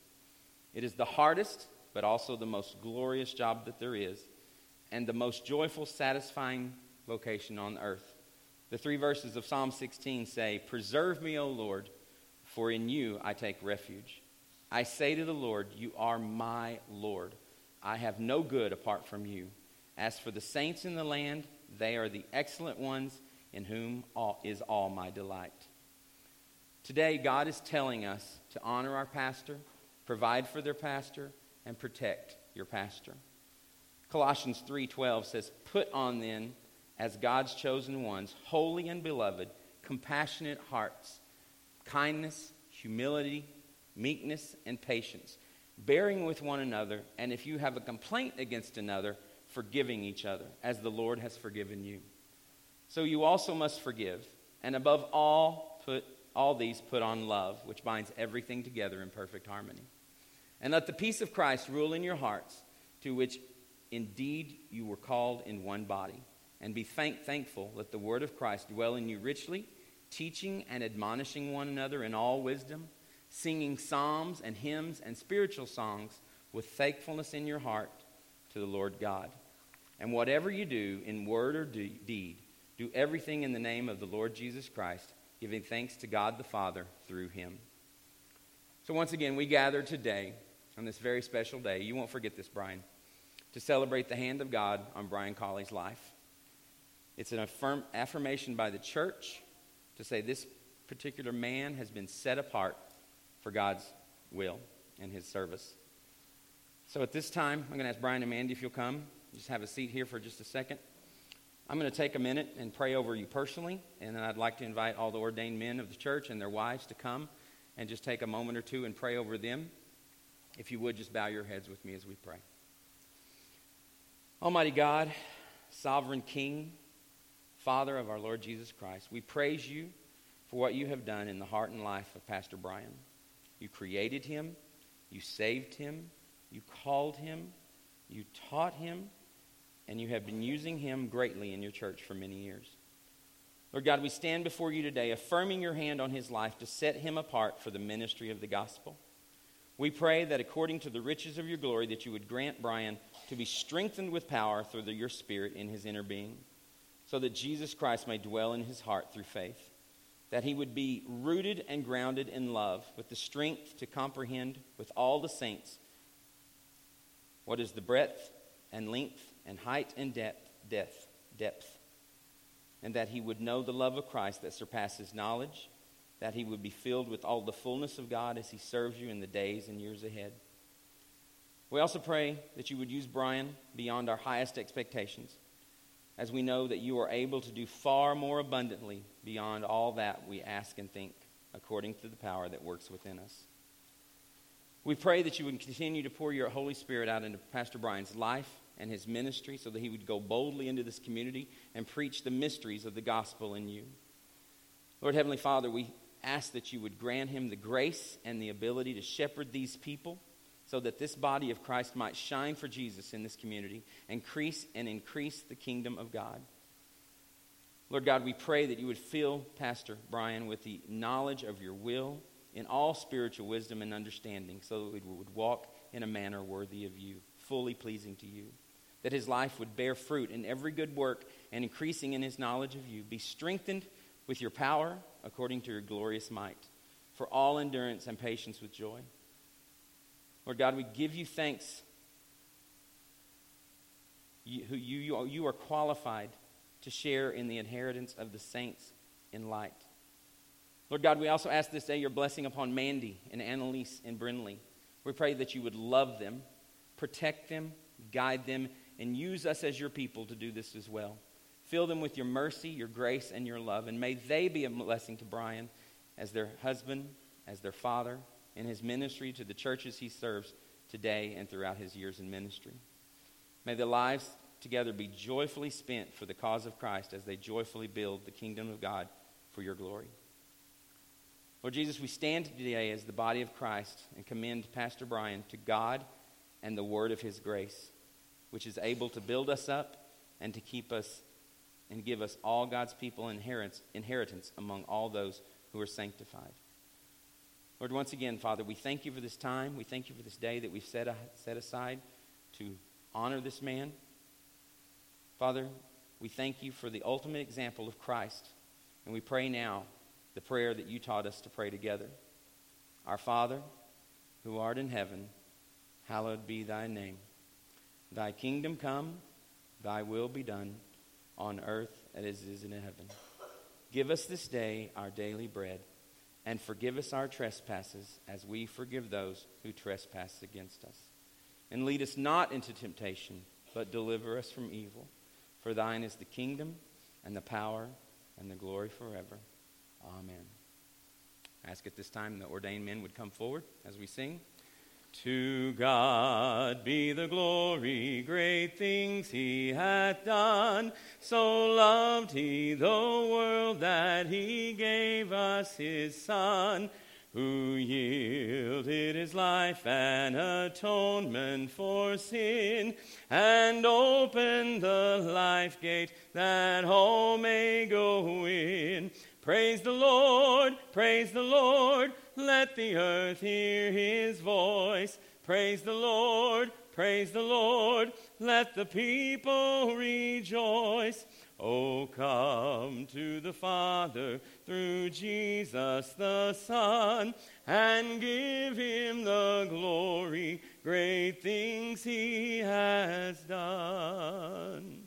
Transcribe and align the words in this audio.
It 0.73 0.85
is 0.85 0.93
the 0.93 1.03
hardest, 1.03 1.67
but 1.93 2.05
also 2.05 2.37
the 2.37 2.45
most 2.45 2.79
glorious 2.79 3.33
job 3.33 3.65
that 3.65 3.81
there 3.81 3.95
is, 3.95 4.17
and 4.93 5.05
the 5.05 5.11
most 5.11 5.45
joyful, 5.45 5.85
satisfying 5.85 6.71
vocation 7.07 7.59
on 7.59 7.77
earth. 7.77 8.13
The 8.69 8.77
three 8.77 8.97
verses 8.97 9.35
of 9.35 9.45
Psalm 9.45 9.71
16 9.71 10.25
say, 10.25 10.61
Preserve 10.67 11.21
me, 11.21 11.37
O 11.37 11.47
Lord, 11.47 11.89
for 12.43 12.71
in 12.71 12.89
you 12.89 13.19
I 13.23 13.33
take 13.33 13.57
refuge. 13.61 14.21
I 14.71 14.83
say 14.83 15.15
to 15.15 15.25
the 15.25 15.33
Lord, 15.33 15.67
You 15.75 15.91
are 15.97 16.17
my 16.17 16.79
Lord. 16.89 17.35
I 17.81 17.97
have 17.97 18.19
no 18.19 18.41
good 18.41 18.73
apart 18.73 19.07
from 19.07 19.25
you. 19.25 19.47
As 19.97 20.17
for 20.17 20.31
the 20.31 20.41
saints 20.41 20.85
in 20.85 20.95
the 20.95 21.03
land, 21.03 21.47
they 21.77 21.97
are 21.97 22.09
the 22.09 22.25
excellent 22.33 22.79
ones 22.79 23.21
in 23.51 23.65
whom 23.65 24.03
all, 24.15 24.39
is 24.43 24.61
all 24.61 24.89
my 24.89 25.11
delight. 25.11 25.67
Today, 26.83 27.17
God 27.17 27.47
is 27.47 27.59
telling 27.61 28.05
us 28.05 28.39
to 28.51 28.61
honor 28.63 28.95
our 28.95 29.05
pastor, 29.05 29.57
provide 30.05 30.47
for 30.47 30.61
their 30.61 30.73
pastor, 30.73 31.31
and 31.65 31.77
protect 31.77 32.35
your 32.55 32.65
pastor. 32.65 33.13
Colossians 34.09 34.61
3:12 34.67 35.25
says, 35.25 35.51
"Put 35.65 35.91
on 35.91 36.19
then 36.19 36.55
as 36.99 37.17
God's 37.17 37.53
chosen 37.53 38.03
ones, 38.03 38.35
holy 38.45 38.87
and 38.89 39.03
beloved, 39.03 39.49
compassionate 39.83 40.59
hearts, 40.69 41.19
kindness, 41.85 42.51
humility, 42.69 43.45
meekness, 43.95 44.55
and 44.65 44.81
patience, 44.81 45.37
bearing 45.77 46.25
with 46.25 46.41
one 46.41 46.59
another, 46.59 47.01
and 47.17 47.33
if 47.33 47.45
you 47.45 47.57
have 47.57 47.77
a 47.77 47.81
complaint 47.81 48.35
against 48.37 48.77
another, 48.77 49.17
forgiving 49.47 50.03
each 50.03 50.25
other, 50.25 50.45
as 50.63 50.79
the 50.79 50.89
Lord 50.89 51.19
has 51.19 51.37
forgiven 51.37 51.83
you. 51.83 51.99
So 52.87 53.03
you 53.03 53.23
also 53.23 53.53
must 53.53 53.81
forgive, 53.81 54.25
and 54.61 54.75
above 54.75 55.05
all, 55.11 55.81
put 55.85 56.03
all 56.35 56.55
these 56.55 56.81
put 56.81 57.01
on 57.01 57.27
love, 57.27 57.61
which 57.65 57.83
binds 57.83 58.11
everything 58.17 58.63
together 58.63 59.01
in 59.01 59.09
perfect 59.09 59.45
harmony. 59.45 59.83
And 60.61 60.71
let 60.71 60.87
the 60.87 60.93
peace 60.93 61.21
of 61.21 61.33
Christ 61.33 61.69
rule 61.69 61.93
in 61.93 62.03
your 62.03 62.15
hearts, 62.15 62.55
to 63.01 63.13
which 63.13 63.37
indeed 63.91 64.57
you 64.71 64.85
were 64.85 64.97
called 64.97 65.43
in 65.45 65.63
one 65.63 65.85
body 65.85 66.23
and 66.63 66.73
be 66.73 66.83
thank- 66.83 67.25
thankful. 67.25 67.71
Let 67.75 67.91
the 67.91 67.99
word 67.99 68.23
of 68.23 68.37
Christ 68.37 68.69
dwell 68.69 68.95
in 68.95 69.09
you 69.09 69.19
richly, 69.19 69.67
teaching 70.09 70.63
and 70.69 70.81
admonishing 70.81 71.51
one 71.51 71.67
another 71.67 72.03
in 72.05 72.15
all 72.15 72.41
wisdom, 72.41 72.87
singing 73.29 73.77
psalms 73.77 74.41
and 74.41 74.55
hymns 74.55 75.01
and 75.01 75.17
spiritual 75.17 75.67
songs 75.67 76.21
with 76.53 76.65
thankfulness 76.69 77.33
in 77.33 77.45
your 77.45 77.59
heart 77.59 77.91
to 78.53 78.59
the 78.59 78.65
Lord 78.65 78.95
God. 78.97 79.29
And 79.99 80.13
whatever 80.13 80.49
you 80.49 80.63
do 80.63 81.01
in 81.05 81.25
word 81.25 81.57
or 81.57 81.65
deed, 81.65 82.37
do 82.77 82.89
everything 82.93 83.43
in 83.43 83.51
the 83.51 83.59
name 83.59 83.89
of 83.89 83.99
the 83.99 84.05
Lord 84.05 84.33
Jesus 84.33 84.69
Christ, 84.69 85.13
giving 85.41 85.63
thanks 85.63 85.97
to 85.97 86.07
God 86.07 86.37
the 86.37 86.43
Father 86.45 86.85
through 87.07 87.27
him. 87.27 87.59
So, 88.85 88.93
once 88.93 89.11
again, 89.11 89.35
we 89.35 89.47
gather 89.47 89.81
today 89.81 90.33
on 90.77 90.85
this 90.85 90.97
very 90.97 91.21
special 91.21 91.59
day. 91.59 91.81
You 91.81 91.95
won't 91.95 92.09
forget 92.09 92.37
this, 92.37 92.47
Brian, 92.47 92.83
to 93.51 93.59
celebrate 93.59 94.07
the 94.07 94.15
hand 94.15 94.41
of 94.41 94.49
God 94.49 94.81
on 94.95 95.07
Brian 95.07 95.35
Colley's 95.35 95.71
life. 95.71 96.13
It's 97.17 97.31
an 97.31 97.39
affirm, 97.39 97.83
affirmation 97.93 98.55
by 98.55 98.69
the 98.69 98.79
church 98.79 99.41
to 99.97 100.03
say 100.03 100.21
this 100.21 100.45
particular 100.87 101.31
man 101.31 101.75
has 101.75 101.91
been 101.91 102.07
set 102.07 102.37
apart 102.37 102.77
for 103.41 103.51
God's 103.51 103.85
will 104.31 104.59
and 104.99 105.11
his 105.11 105.25
service. 105.25 105.73
So 106.87 107.01
at 107.01 107.11
this 107.11 107.29
time, 107.29 107.65
I'm 107.69 107.77
going 107.77 107.85
to 107.85 107.89
ask 107.89 107.99
Brian 108.01 108.23
and 108.23 108.29
Mandy 108.29 108.53
if 108.53 108.61
you'll 108.61 108.71
come. 108.71 109.03
Just 109.33 109.47
have 109.47 109.61
a 109.61 109.67
seat 109.67 109.89
here 109.89 110.05
for 110.05 110.19
just 110.19 110.39
a 110.41 110.43
second. 110.43 110.79
I'm 111.69 111.79
going 111.79 111.89
to 111.89 111.95
take 111.95 112.15
a 112.15 112.19
minute 112.19 112.55
and 112.59 112.73
pray 112.73 112.95
over 112.95 113.15
you 113.15 113.25
personally, 113.25 113.81
and 114.01 114.15
then 114.15 114.23
I'd 114.23 114.37
like 114.37 114.57
to 114.57 114.63
invite 114.65 114.97
all 114.97 115.11
the 115.11 115.19
ordained 115.19 115.57
men 115.57 115.79
of 115.79 115.89
the 115.89 115.95
church 115.95 116.29
and 116.29 116.39
their 116.39 116.49
wives 116.49 116.85
to 116.87 116.93
come 116.93 117.29
and 117.77 117.87
just 117.87 118.03
take 118.03 118.21
a 118.21 118.27
moment 118.27 118.57
or 118.57 118.61
two 118.61 118.85
and 118.85 118.95
pray 118.95 119.17
over 119.17 119.37
them. 119.37 119.69
If 120.57 120.71
you 120.71 120.79
would, 120.79 120.97
just 120.97 121.13
bow 121.13 121.27
your 121.27 121.43
heads 121.43 121.69
with 121.69 121.83
me 121.85 121.93
as 121.95 122.05
we 122.05 122.15
pray. 122.15 122.35
Almighty 124.41 124.71
God, 124.71 125.11
sovereign 125.69 126.21
King, 126.21 126.73
Father 127.63 127.97
of 127.97 128.09
our 128.09 128.19
Lord 128.19 128.41
Jesus 128.41 128.73
Christ, 128.73 129.07
we 129.09 129.21
praise 129.21 129.69
you 129.69 129.89
for 130.47 130.59
what 130.59 130.73
you 130.73 130.85
have 130.87 131.05
done 131.05 131.29
in 131.29 131.39
the 131.39 131.45
heart 131.45 131.71
and 131.71 131.81
life 131.81 132.13
of 132.13 132.27
Pastor 132.27 132.57
Brian. 132.57 132.93
You 133.59 133.69
created 133.69 134.25
him, 134.25 134.57
you 135.09 135.21
saved 135.21 135.73
him, 135.73 136.09
you 136.51 136.61
called 136.83 137.15
him, 137.15 137.53
you 138.09 138.25
taught 138.49 138.73
him, 138.73 139.09
and 139.87 140.01
you 140.01 140.09
have 140.09 140.25
been 140.25 140.41
using 140.41 140.77
him 140.77 141.07
greatly 141.07 141.53
in 141.53 141.63
your 141.63 141.71
church 141.71 142.03
for 142.03 142.13
many 142.13 142.35
years. 142.35 142.67
Lord 143.71 143.85
God, 143.85 144.01
we 144.01 144.09
stand 144.09 144.43
before 144.43 144.73
you 144.73 144.81
today 144.81 145.11
affirming 145.11 145.61
your 145.61 145.73
hand 145.73 146.01
on 146.01 146.11
his 146.11 146.29
life 146.29 146.57
to 146.59 146.65
set 146.65 146.97
him 146.97 147.17
apart 147.17 147.61
for 147.61 147.71
the 147.71 147.79
ministry 147.79 148.29
of 148.29 148.41
the 148.41 148.47
gospel. 148.47 148.97
We 149.77 149.89
pray 149.89 150.25
that 150.25 150.41
according 150.41 150.81
to 150.81 150.89
the 150.89 151.01
riches 151.01 151.37
of 151.37 151.47
your 151.47 151.57
glory 151.57 151.87
that 151.87 152.05
you 152.05 152.11
would 152.11 152.27
grant 152.27 152.61
Brian 152.61 152.97
to 153.29 153.35
be 153.37 153.45
strengthened 153.45 154.11
with 154.11 154.27
power 154.27 154.65
through 154.65 154.83
the, 154.83 154.93
your 154.93 155.09
spirit 155.09 155.53
in 155.53 155.69
his 155.69 155.85
inner 155.85 156.03
being 156.03 156.37
so 157.13 157.19
that 157.19 157.35
Jesus 157.35 157.75
Christ 157.75 158.07
may 158.07 158.17
dwell 158.17 158.53
in 158.53 158.63
his 158.63 158.81
heart 158.81 159.13
through 159.13 159.25
faith 159.25 159.59
that 160.31 160.43
he 160.43 160.55
would 160.55 160.73
be 160.73 161.03
rooted 161.07 161.63
and 161.67 161.85
grounded 161.85 162.27
in 162.27 162.53
love 162.53 162.83
with 162.97 163.07
the 163.07 163.15
strength 163.15 163.77
to 163.77 163.85
comprehend 163.85 164.57
with 164.79 164.91
all 164.97 165.21
the 165.21 165.29
saints 165.29 165.77
what 167.45 167.59
is 167.59 167.71
the 167.73 167.81
breadth 167.81 168.31
and 168.71 168.89
length 168.89 169.21
and 169.45 169.59
height 169.59 169.93
and 169.95 170.11
depth, 170.11 170.49
depth, 170.67 171.07
depth, 171.37 171.67
and 172.81 172.95
that 172.95 173.09
he 173.09 173.21
would 173.21 173.39
know 173.39 173.61
the 173.61 173.71
love 173.71 173.95
of 173.95 174.07
Christ 174.07 174.41
that 174.41 174.53
surpasses 174.53 175.13
knowledge, 175.13 175.69
that 176.19 176.33
he 176.33 176.43
would 176.43 176.63
be 176.63 176.71
filled 176.71 177.09
with 177.09 177.23
all 177.23 177.45
the 177.45 177.53
fullness 177.53 177.99
of 177.99 178.09
God 178.09 178.39
as 178.39 178.49
he 178.49 178.57
serves 178.57 178.99
you 178.99 179.09
in 179.09 179.19
the 179.19 179.27
days 179.27 179.67
and 179.67 179.79
years 179.79 180.03
ahead. 180.03 180.33
We 181.69 181.79
also 181.79 181.99
pray 181.99 182.39
that 182.57 182.71
you 182.71 182.77
would 182.77 182.89
use 182.89 183.05
Brian 183.05 183.55
beyond 183.75 184.09
our 184.09 184.17
highest 184.17 184.57
expectations 184.57 185.37
as 186.17 186.31
we 186.31 186.41
know 186.41 186.67
that 186.67 186.79
you 186.79 186.99
are 186.99 187.09
able 187.09 187.41
to 187.41 187.51
do 187.51 187.65
far 187.65 188.15
more 188.15 188.39
abundantly 188.39 189.03
beyond 189.23 189.65
all 189.65 189.93
that 189.93 190.27
we 190.27 190.41
ask 190.41 190.77
and 190.77 190.91
think, 190.91 191.13
according 191.53 191.95
to 191.95 192.07
the 192.07 192.15
power 192.15 192.47
that 192.47 192.63
works 192.63 192.89
within 192.89 193.19
us. 193.19 193.43
We 194.83 194.95
pray 194.95 195.23
that 195.23 195.39
you 195.39 195.45
would 195.45 195.59
continue 195.59 196.03
to 196.03 196.09
pour 196.09 196.33
your 196.33 196.49
Holy 196.49 196.73
Spirit 196.73 197.09
out 197.09 197.23
into 197.23 197.37
Pastor 197.37 197.77
Brian's 197.77 198.15
life 198.15 198.49
and 198.77 198.91
his 198.91 199.07
ministry 199.07 199.57
so 199.57 199.69
that 199.69 199.79
he 199.79 199.89
would 199.89 200.05
go 200.05 200.19
boldly 200.19 200.67
into 200.67 200.83
this 200.83 200.99
community 200.99 201.47
and 201.73 201.87
preach 201.87 202.23
the 202.23 202.31
mysteries 202.31 202.85
of 202.85 202.95
the 202.95 203.01
gospel 203.01 203.55
in 203.55 203.67
you. 203.67 203.85
Lord 205.01 205.15
Heavenly 205.15 205.37
Father, 205.37 205.69
we 205.69 205.93
ask 206.23 206.53
that 206.53 206.73
you 206.73 206.81
would 206.81 206.99
grant 206.99 207.29
him 207.29 207.49
the 207.49 207.55
grace 207.55 208.17
and 208.25 208.41
the 208.41 208.49
ability 208.49 208.95
to 208.95 209.01
shepherd 209.01 209.51
these 209.51 209.77
people 209.77 210.19
so 210.73 210.79
that 210.79 210.97
this 210.97 211.13
body 211.13 211.51
of 211.51 211.61
Christ 211.61 211.95
might 211.95 212.15
shine 212.15 212.55
for 212.55 212.67
Jesus 212.67 213.13
in 213.13 213.21
this 213.21 213.35
community, 213.35 213.83
increase 214.09 214.65
and 214.73 214.87
increase 214.87 215.43
the 215.43 215.53
kingdom 215.53 215.99
of 215.99 216.11
God. 216.11 216.41
Lord 217.91 218.05
God, 218.05 218.25
we 218.25 218.33
pray 218.33 218.65
that 218.65 218.79
you 218.79 218.87
would 218.87 218.97
fill 218.97 219.45
Pastor 219.59 219.99
Brian 220.09 220.47
with 220.47 220.63
the 220.63 220.81
knowledge 220.89 221.43
of 221.43 221.61
your 221.61 221.75
will 221.75 222.17
in 222.55 222.65
all 222.65 222.95
spiritual 222.95 223.45
wisdom 223.45 223.83
and 223.83 223.93
understanding 223.93 224.61
so 224.63 224.85
that 224.85 224.93
we 224.93 224.99
would 225.15 225.35
walk 225.35 225.67
in 225.91 226.01
a 226.01 226.07
manner 226.07 226.41
worthy 226.41 226.85
of 226.85 226.97
you, 226.97 227.17
fully 227.37 227.75
pleasing 227.75 228.15
to 228.15 228.25
you. 228.25 228.45
That 229.03 229.13
his 229.13 229.27
life 229.27 229.59
would 229.59 229.75
bear 229.75 229.93
fruit 229.93 230.31
in 230.31 230.43
every 230.43 230.71
good 230.71 230.95
work 230.95 231.23
and 231.51 231.63
increasing 231.63 232.13
in 232.13 232.23
his 232.23 232.39
knowledge 232.39 232.73
of 232.73 232.87
you. 232.87 233.03
Be 233.03 233.19
strengthened 233.19 233.85
with 234.25 234.41
your 234.41 234.49
power 234.49 234.97
according 235.23 235.61
to 235.61 235.71
your 235.71 235.81
glorious 235.81 236.31
might, 236.31 236.67
for 237.13 237.27
all 237.27 237.59
endurance 237.59 238.07
and 238.07 238.17
patience 238.17 238.59
with 238.59 238.71
joy 238.71 239.01
Lord 240.45 240.57
God, 240.57 240.75
we 240.75 240.83
give 240.83 241.15
you 241.15 241.25
thanks. 241.25 241.81
You, 244.43 244.65
you, 244.69 244.99
you, 244.99 245.25
you 245.25 245.47
are 245.47 245.53
qualified 245.53 246.29
to 246.81 246.89
share 246.89 247.31
in 247.31 247.47
the 247.47 247.57
inheritance 247.57 248.13
of 248.17 248.31
the 248.31 248.39
saints 248.39 248.91
in 249.31 249.49
light. 249.49 249.73
Lord 250.89 251.01
God, 251.01 251.19
we 251.19 251.29
also 251.29 251.49
ask 251.49 251.71
this 251.71 251.85
day 251.85 251.97
your 251.97 252.09
blessing 252.09 252.45
upon 252.45 252.75
Mandy 252.75 253.19
and 253.31 253.41
Annalise 253.41 254.01
and 254.05 254.19
Brinley. 254.19 254.57
We 255.03 255.13
pray 255.13 255.33
that 255.35 255.55
you 255.55 255.61
would 255.61 255.75
love 255.75 256.19
them, 256.19 256.43
protect 256.97 257.49
them, 257.49 257.73
guide 258.11 258.45
them, 258.45 258.69
and 258.99 259.15
use 259.17 259.45
us 259.45 259.63
as 259.63 259.79
your 259.79 259.89
people 259.89 260.25
to 260.25 260.35
do 260.35 260.51
this 260.51 260.75
as 260.75 260.89
well. 260.89 261.17
Fill 261.65 261.87
them 261.87 262.01
with 262.01 262.17
your 262.17 262.25
mercy, 262.25 262.69
your 262.69 262.87
grace, 262.87 263.31
and 263.33 263.47
your 263.47 263.59
love, 263.59 263.87
and 263.87 263.99
may 263.99 264.13
they 264.13 264.49
be 264.49 264.65
a 264.65 264.69
blessing 264.69 265.17
to 265.17 265.25
Brian 265.25 265.69
as 266.17 266.31
their 266.31 266.51
husband, 266.61 267.09
as 267.47 267.61
their 267.61 267.71
father, 267.71 268.19
in 268.55 268.65
his 268.65 268.83
ministry 268.83 269.33
to 269.33 269.43
the 269.43 269.53
churches 269.53 269.97
he 269.97 270.09
serves 270.09 270.53
today 270.89 271.35
and 271.37 271.49
throughout 271.49 271.77
his 271.77 271.95
years 271.95 272.19
in 272.19 272.29
ministry. 272.29 272.73
May 273.65 273.75
their 273.75 273.85
lives 273.85 274.29
together 274.61 274.93
be 274.93 275.07
joyfully 275.07 275.69
spent 275.69 276.13
for 276.13 276.25
the 276.25 276.33
cause 276.33 276.65
of 276.65 276.79
Christ 276.79 277.13
as 277.13 277.23
they 277.23 277.35
joyfully 277.35 277.87
build 277.87 278.25
the 278.25 278.31
kingdom 278.31 278.69
of 278.69 278.81
God 278.81 279.07
for 279.51 279.61
your 279.61 279.75
glory. 279.75 280.07
Lord 281.61 281.73
Jesus, 281.73 281.99
we 281.99 282.07
stand 282.07 282.45
today 282.45 282.91
as 282.91 283.05
the 283.05 283.13
body 283.13 283.41
of 283.41 283.53
Christ 283.55 284.01
and 284.15 284.25
commend 284.25 284.71
Pastor 284.73 285.05
Brian 285.05 285.43
to 285.49 285.57
God 285.57 286.03
and 286.61 286.77
the 286.77 286.83
word 286.83 287.11
of 287.11 287.21
his 287.21 287.39
grace, 287.39 287.91
which 288.49 288.67
is 288.67 288.77
able 288.81 289.09
to 289.09 289.21
build 289.21 289.49
us 289.49 289.69
up 289.69 289.97
and 290.41 290.53
to 290.53 290.61
keep 290.61 290.91
us 290.91 291.21
and 291.89 292.03
give 292.03 292.21
us 292.21 292.37
all 292.43 292.65
God's 292.65 292.93
people 292.93 293.29
inheritance 293.29 294.51
among 294.57 294.83
all 294.85 295.09
those 295.09 295.41
who 295.71 295.79
are 295.79 295.85
sanctified. 295.85 296.51
Lord, 297.83 297.91
once 297.91 298.13
again, 298.13 298.37
Father, 298.37 298.63
we 298.63 298.75
thank 298.75 299.03
you 299.03 299.11
for 299.11 299.19
this 299.19 299.35
time. 299.35 299.75
We 299.75 299.83
thank 299.83 300.07
you 300.07 300.15
for 300.15 300.21
this 300.21 300.37
day 300.37 300.57
that 300.57 300.71
we've 300.71 300.85
set, 300.85 301.13
set 301.35 301.57
aside 301.57 301.99
to 302.57 302.77
honor 303.13 303.41
this 303.41 303.61
man. 303.61 303.91
Father, 305.37 305.67
we 306.21 306.29
thank 306.29 306.63
you 306.63 306.71
for 306.71 306.89
the 306.89 307.03
ultimate 307.03 307.41
example 307.41 307.89
of 307.89 307.99
Christ. 307.99 308.47
And 309.03 309.13
we 309.13 309.19
pray 309.19 309.49
now 309.49 309.83
the 310.33 310.39
prayer 310.39 310.73
that 310.73 310.87
you 310.87 310.97
taught 310.97 311.25
us 311.25 311.41
to 311.41 311.49
pray 311.49 311.71
together. 311.71 312.05
Our 313.05 313.17
Father, 313.17 313.59
who 314.45 314.59
art 314.59 314.77
in 314.77 314.87
heaven, 314.87 315.27
hallowed 316.07 316.47
be 316.47 316.63
thy 316.63 316.87
name. 316.87 317.17
Thy 318.13 318.31
kingdom 318.31 318.77
come, 318.77 319.15
thy 319.83 320.03
will 320.03 320.29
be 320.29 320.43
done, 320.43 320.75
on 321.37 321.59
earth 321.59 322.07
as 322.15 322.23
it 322.23 322.47
is 322.47 322.63
in 322.63 322.71
heaven. 322.71 323.09
Give 323.91 324.09
us 324.09 324.23
this 324.23 324.47
day 324.47 324.93
our 324.95 325.09
daily 325.09 325.47
bread 325.47 325.81
and 326.45 326.59
forgive 326.59 326.97
us 326.97 327.13
our 327.13 327.27
trespasses 327.27 328.19
as 328.27 328.45
we 328.45 328.65
forgive 328.65 329.09
those 329.09 329.45
who 329.63 329.71
trespass 329.71 330.41
against 330.41 330.83
us. 330.83 330.97
And 331.71 331.85
lead 331.85 332.01
us 332.01 332.17
not 332.17 332.51
into 332.51 332.73
temptation, 332.73 333.43
but 333.73 333.91
deliver 333.91 334.37
us 334.37 334.51
from 334.51 334.71
evil. 334.71 335.07
For 335.61 335.73
thine 335.73 336.03
is 336.03 336.15
the 336.15 336.25
kingdom 336.25 336.75
and 337.23 337.35
the 337.35 337.41
power 337.41 337.87
and 338.39 338.51
the 338.51 338.55
glory 338.55 338.89
forever. 338.89 339.39
Amen. 340.05 340.45
I 341.65 341.71
ask 341.71 341.87
at 341.87 341.95
this 341.95 342.09
time 342.09 342.39
the 342.39 342.47
ordained 342.47 342.85
men 342.85 343.01
would 343.01 343.15
come 343.15 343.31
forward 343.31 343.63
as 343.85 343.97
we 343.97 344.05
sing. 344.05 344.41
To 345.21 345.73
God 345.73 346.83
be 346.83 347.13
the 347.13 347.27
glory, 347.27 348.23
great 348.23 348.77
things 348.77 349.29
he 349.29 349.69
hath 349.69 350.25
done. 350.25 350.91
So 351.19 351.67
loved 351.67 352.31
he 352.31 352.73
the 352.73 352.87
world 352.87 353.79
that 353.81 354.25
he 354.25 354.73
gave 354.73 355.31
us 355.31 355.77
his 355.77 356.19
Son, 356.19 356.89
who 357.31 357.75
yielded 357.75 359.15
his 359.15 359.35
life 359.35 359.85
an 359.85 360.35
atonement 360.35 361.69
for 361.69 362.17
sin, 362.17 362.95
and 363.29 363.85
opened 363.85 364.81
the 364.81 365.29
life 365.31 365.79
gate 365.79 366.11
that 366.33 366.85
all 366.85 367.37
may 367.37 367.85
go 367.85 368.47
in. 368.47 369.11
Praise 369.41 369.81
the 369.81 369.91
Lord, 369.91 370.73
praise 370.91 371.31
the 371.31 371.43
Lord. 371.43 372.13
Let 372.63 372.77
the 372.77 372.95
earth 372.95 373.41
hear 373.41 373.91
his 373.91 374.39
voice. 374.39 375.19
Praise 375.45 375.81
the 375.81 375.91
Lord, 375.91 376.71
praise 376.95 377.31
the 377.31 377.41
Lord. 377.41 378.13
Let 378.39 378.73
the 378.73 378.85
people 378.85 379.97
rejoice. 379.97 381.25
Oh, 381.59 382.07
come 382.07 383.05
to 383.11 383.41
the 383.41 383.51
Father 383.51 384.39
through 384.65 385.09
Jesus 385.09 386.13
the 386.13 386.53
Son 386.53 387.33
and 387.67 388.21
give 388.21 388.77
him 388.77 389.25
the 389.25 389.67
glory. 389.69 390.61
Great 390.85 391.43
things 391.43 392.01
he 392.01 392.59
has 392.59 393.41
done. 393.41 395.02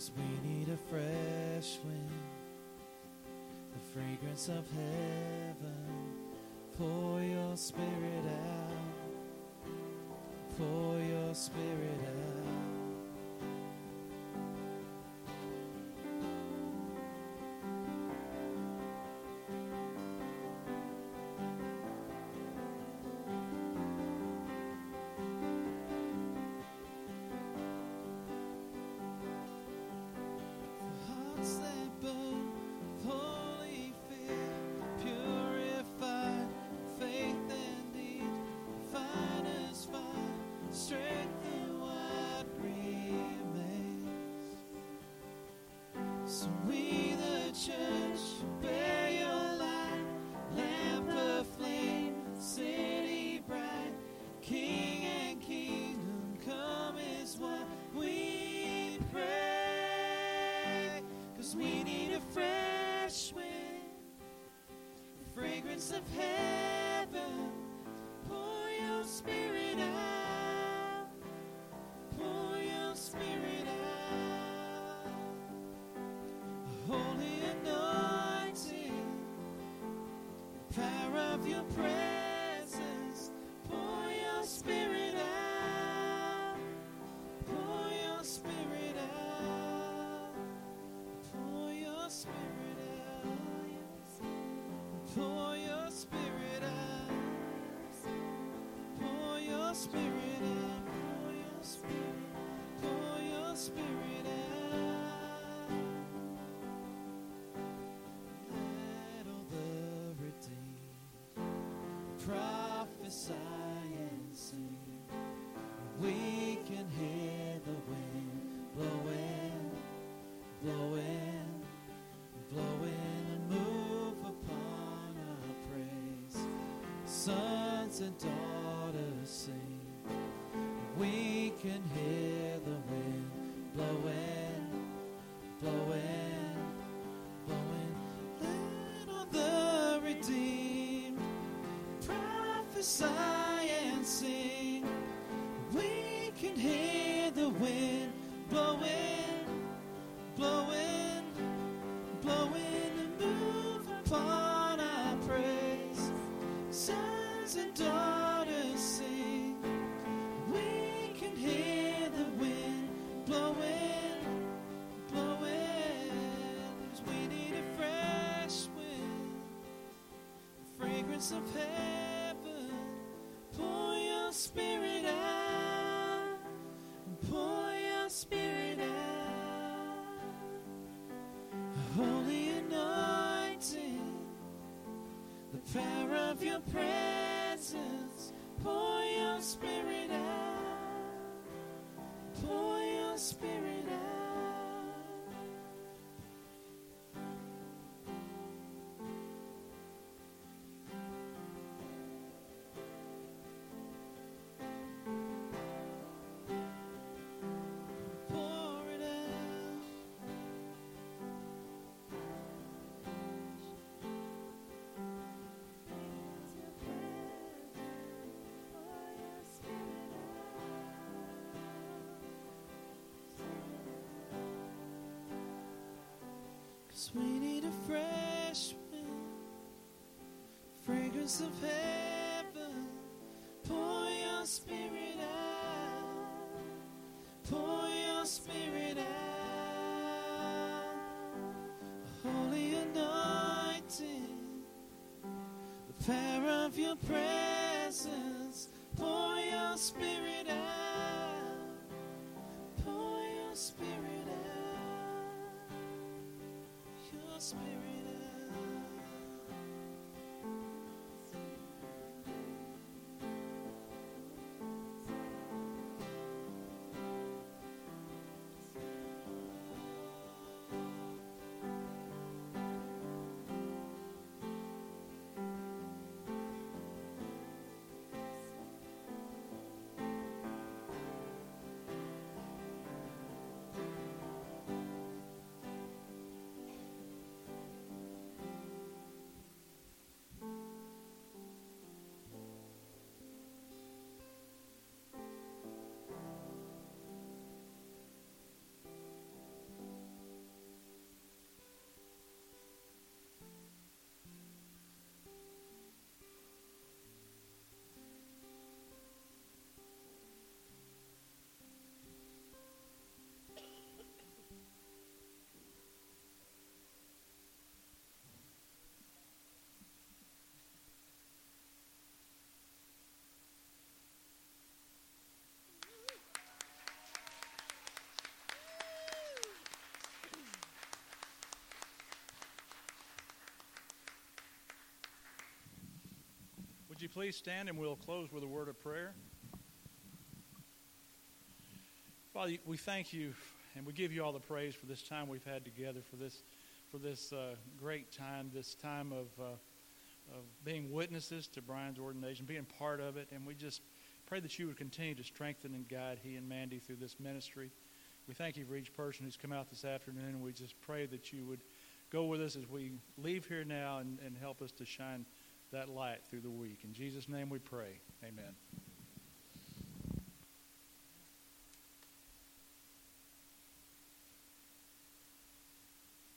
Cause 0.00 0.12
we 0.16 0.48
need 0.48 0.66
a 0.70 0.78
fresh 0.88 1.78
wind, 1.84 2.10
the 3.74 3.80
fragrance 3.92 4.48
of 4.48 4.64
heaven. 4.70 6.14
Pour 6.78 7.20
your 7.20 7.54
spirit 7.54 8.24
out, 8.26 9.68
pour 10.56 10.98
your 11.00 11.34
spirit 11.34 12.00
out. 12.06 12.29
The 65.80 65.96
of 65.96 66.02
heaven. 66.14 67.48
Pour 68.28 68.70
your 68.70 69.02
spirit 69.04 69.78
out, 69.78 71.08
pour 72.18 72.58
your 72.58 72.94
spirit 72.94 73.66
out. 73.66 75.10
Holy 76.86 77.40
anointing, 77.64 78.92
the 80.68 80.74
power 80.74 81.18
of 81.34 81.48
your 81.48 81.62
presence. 81.74 82.09
Sons 127.10 128.00
and 128.00 128.16
daughters 128.18 129.28
sing. 129.28 129.59
We 131.00 131.54
can 131.62 131.82
hear 131.94 132.29
spirit 174.40 175.04
out. 175.04 176.38
Pour 177.28 177.72
your 177.74 178.08
spirit 178.08 178.78
out. 178.80 179.98
Holy 181.94 182.48
anointing. 182.48 184.00
The 185.52 185.78
power 185.78 186.16
of 186.30 186.42
your 186.42 186.60
presence. 186.72 188.32
Pour 188.62 189.02
your 189.04 189.40
spirit 189.42 190.10
out. 190.10 191.18
Pour 192.42 192.80
your 192.80 193.18
spirit 193.18 193.69
We 227.12 227.24
need 227.24 227.64
a 227.64 227.72
fresh 227.88 228.76
wind, 228.92 229.06
fragrance 230.82 231.40
of 231.40 231.50
heaven. 231.60 232.86
Pour 233.64 234.04
your 234.08 234.46
spirit 234.46 235.18
out. 235.20 236.04
Pour 237.50 237.88
your 237.88 238.24
spirit 238.24 238.98
out. 238.98 240.94
Holy 242.22 242.74
anointing. 242.76 244.38
The 245.88 246.04
power 246.04 246.66
of 246.66 246.78
your 246.78 246.94
presence. 246.94 248.68
Pour 248.96 249.34
your 249.36 249.76
spirit 249.76 250.48
out. 250.48 250.69
Spirit 257.50 257.89
please 337.12 337.34
stand 337.34 337.68
and 337.68 337.76
we'll 337.76 337.96
close 337.96 338.30
with 338.30 338.44
a 338.44 338.46
word 338.46 338.68
of 338.68 338.80
prayer? 338.80 339.14
Father, 342.32 342.52
we 342.64 342.76
thank 342.76 343.12
you 343.12 343.34
and 343.74 343.84
we 343.84 343.92
give 343.92 344.12
you 344.12 344.22
all 344.22 344.32
the 344.32 344.38
praise 344.38 344.76
for 344.76 344.86
this 344.86 345.02
time 345.02 345.28
we've 345.28 345.44
had 345.44 345.64
together, 345.64 346.00
for 346.08 346.14
this, 346.14 346.44
for 346.88 346.98
this 346.98 347.32
uh, 347.32 347.56
great 347.76 348.12
time, 348.12 348.52
this 348.54 348.74
time 348.74 349.10
of, 349.10 349.26
uh, 349.40 350.36
of 350.36 350.44
being 350.64 350.92
witnesses 350.92 351.48
to 351.48 351.60
Brian's 351.60 351.98
ordination, 351.98 352.46
being 352.46 352.66
part 352.78 353.00
of 353.00 353.16
it. 353.16 353.26
And 353.32 353.44
we 353.44 353.54
just 353.54 353.82
pray 354.26 354.38
that 354.38 354.56
you 354.60 354.68
would 354.68 354.76
continue 354.76 355.16
to 355.16 355.24
strengthen 355.24 355.74
and 355.74 355.88
guide 355.88 356.20
he 356.22 356.36
and 356.36 356.48
Mandy 356.48 356.78
through 356.78 356.96
this 356.96 357.18
ministry. 357.18 357.72
We 358.28 358.34
thank 358.34 358.56
you 358.56 358.64
for 358.64 358.76
each 358.76 358.94
person 358.94 359.24
who's 359.24 359.36
come 359.36 359.52
out 359.52 359.68
this 359.68 359.84
afternoon, 359.84 360.28
and 360.28 360.42
we 360.42 360.52
just 360.52 360.80
pray 360.80 361.06
that 361.06 361.32
you 361.32 361.44
would 361.46 361.60
go 362.12 362.24
with 362.26 362.40
us 362.40 362.54
as 362.54 362.68
we 362.68 362.92
leave 363.18 363.46
here 363.46 363.64
now 363.64 363.98
and, 363.98 364.20
and 364.24 364.36
help 364.38 364.62
us 364.62 364.70
to 364.72 364.84
shine 364.84 365.24
that 365.72 365.88
light 365.88 366.18
through 366.28 366.40
the 366.40 366.50
week. 366.50 366.80
In 366.84 366.92
Jesus' 366.92 367.28
name 367.28 367.48
we 367.48 367.58
pray. 367.58 368.00
Amen. 368.24 368.54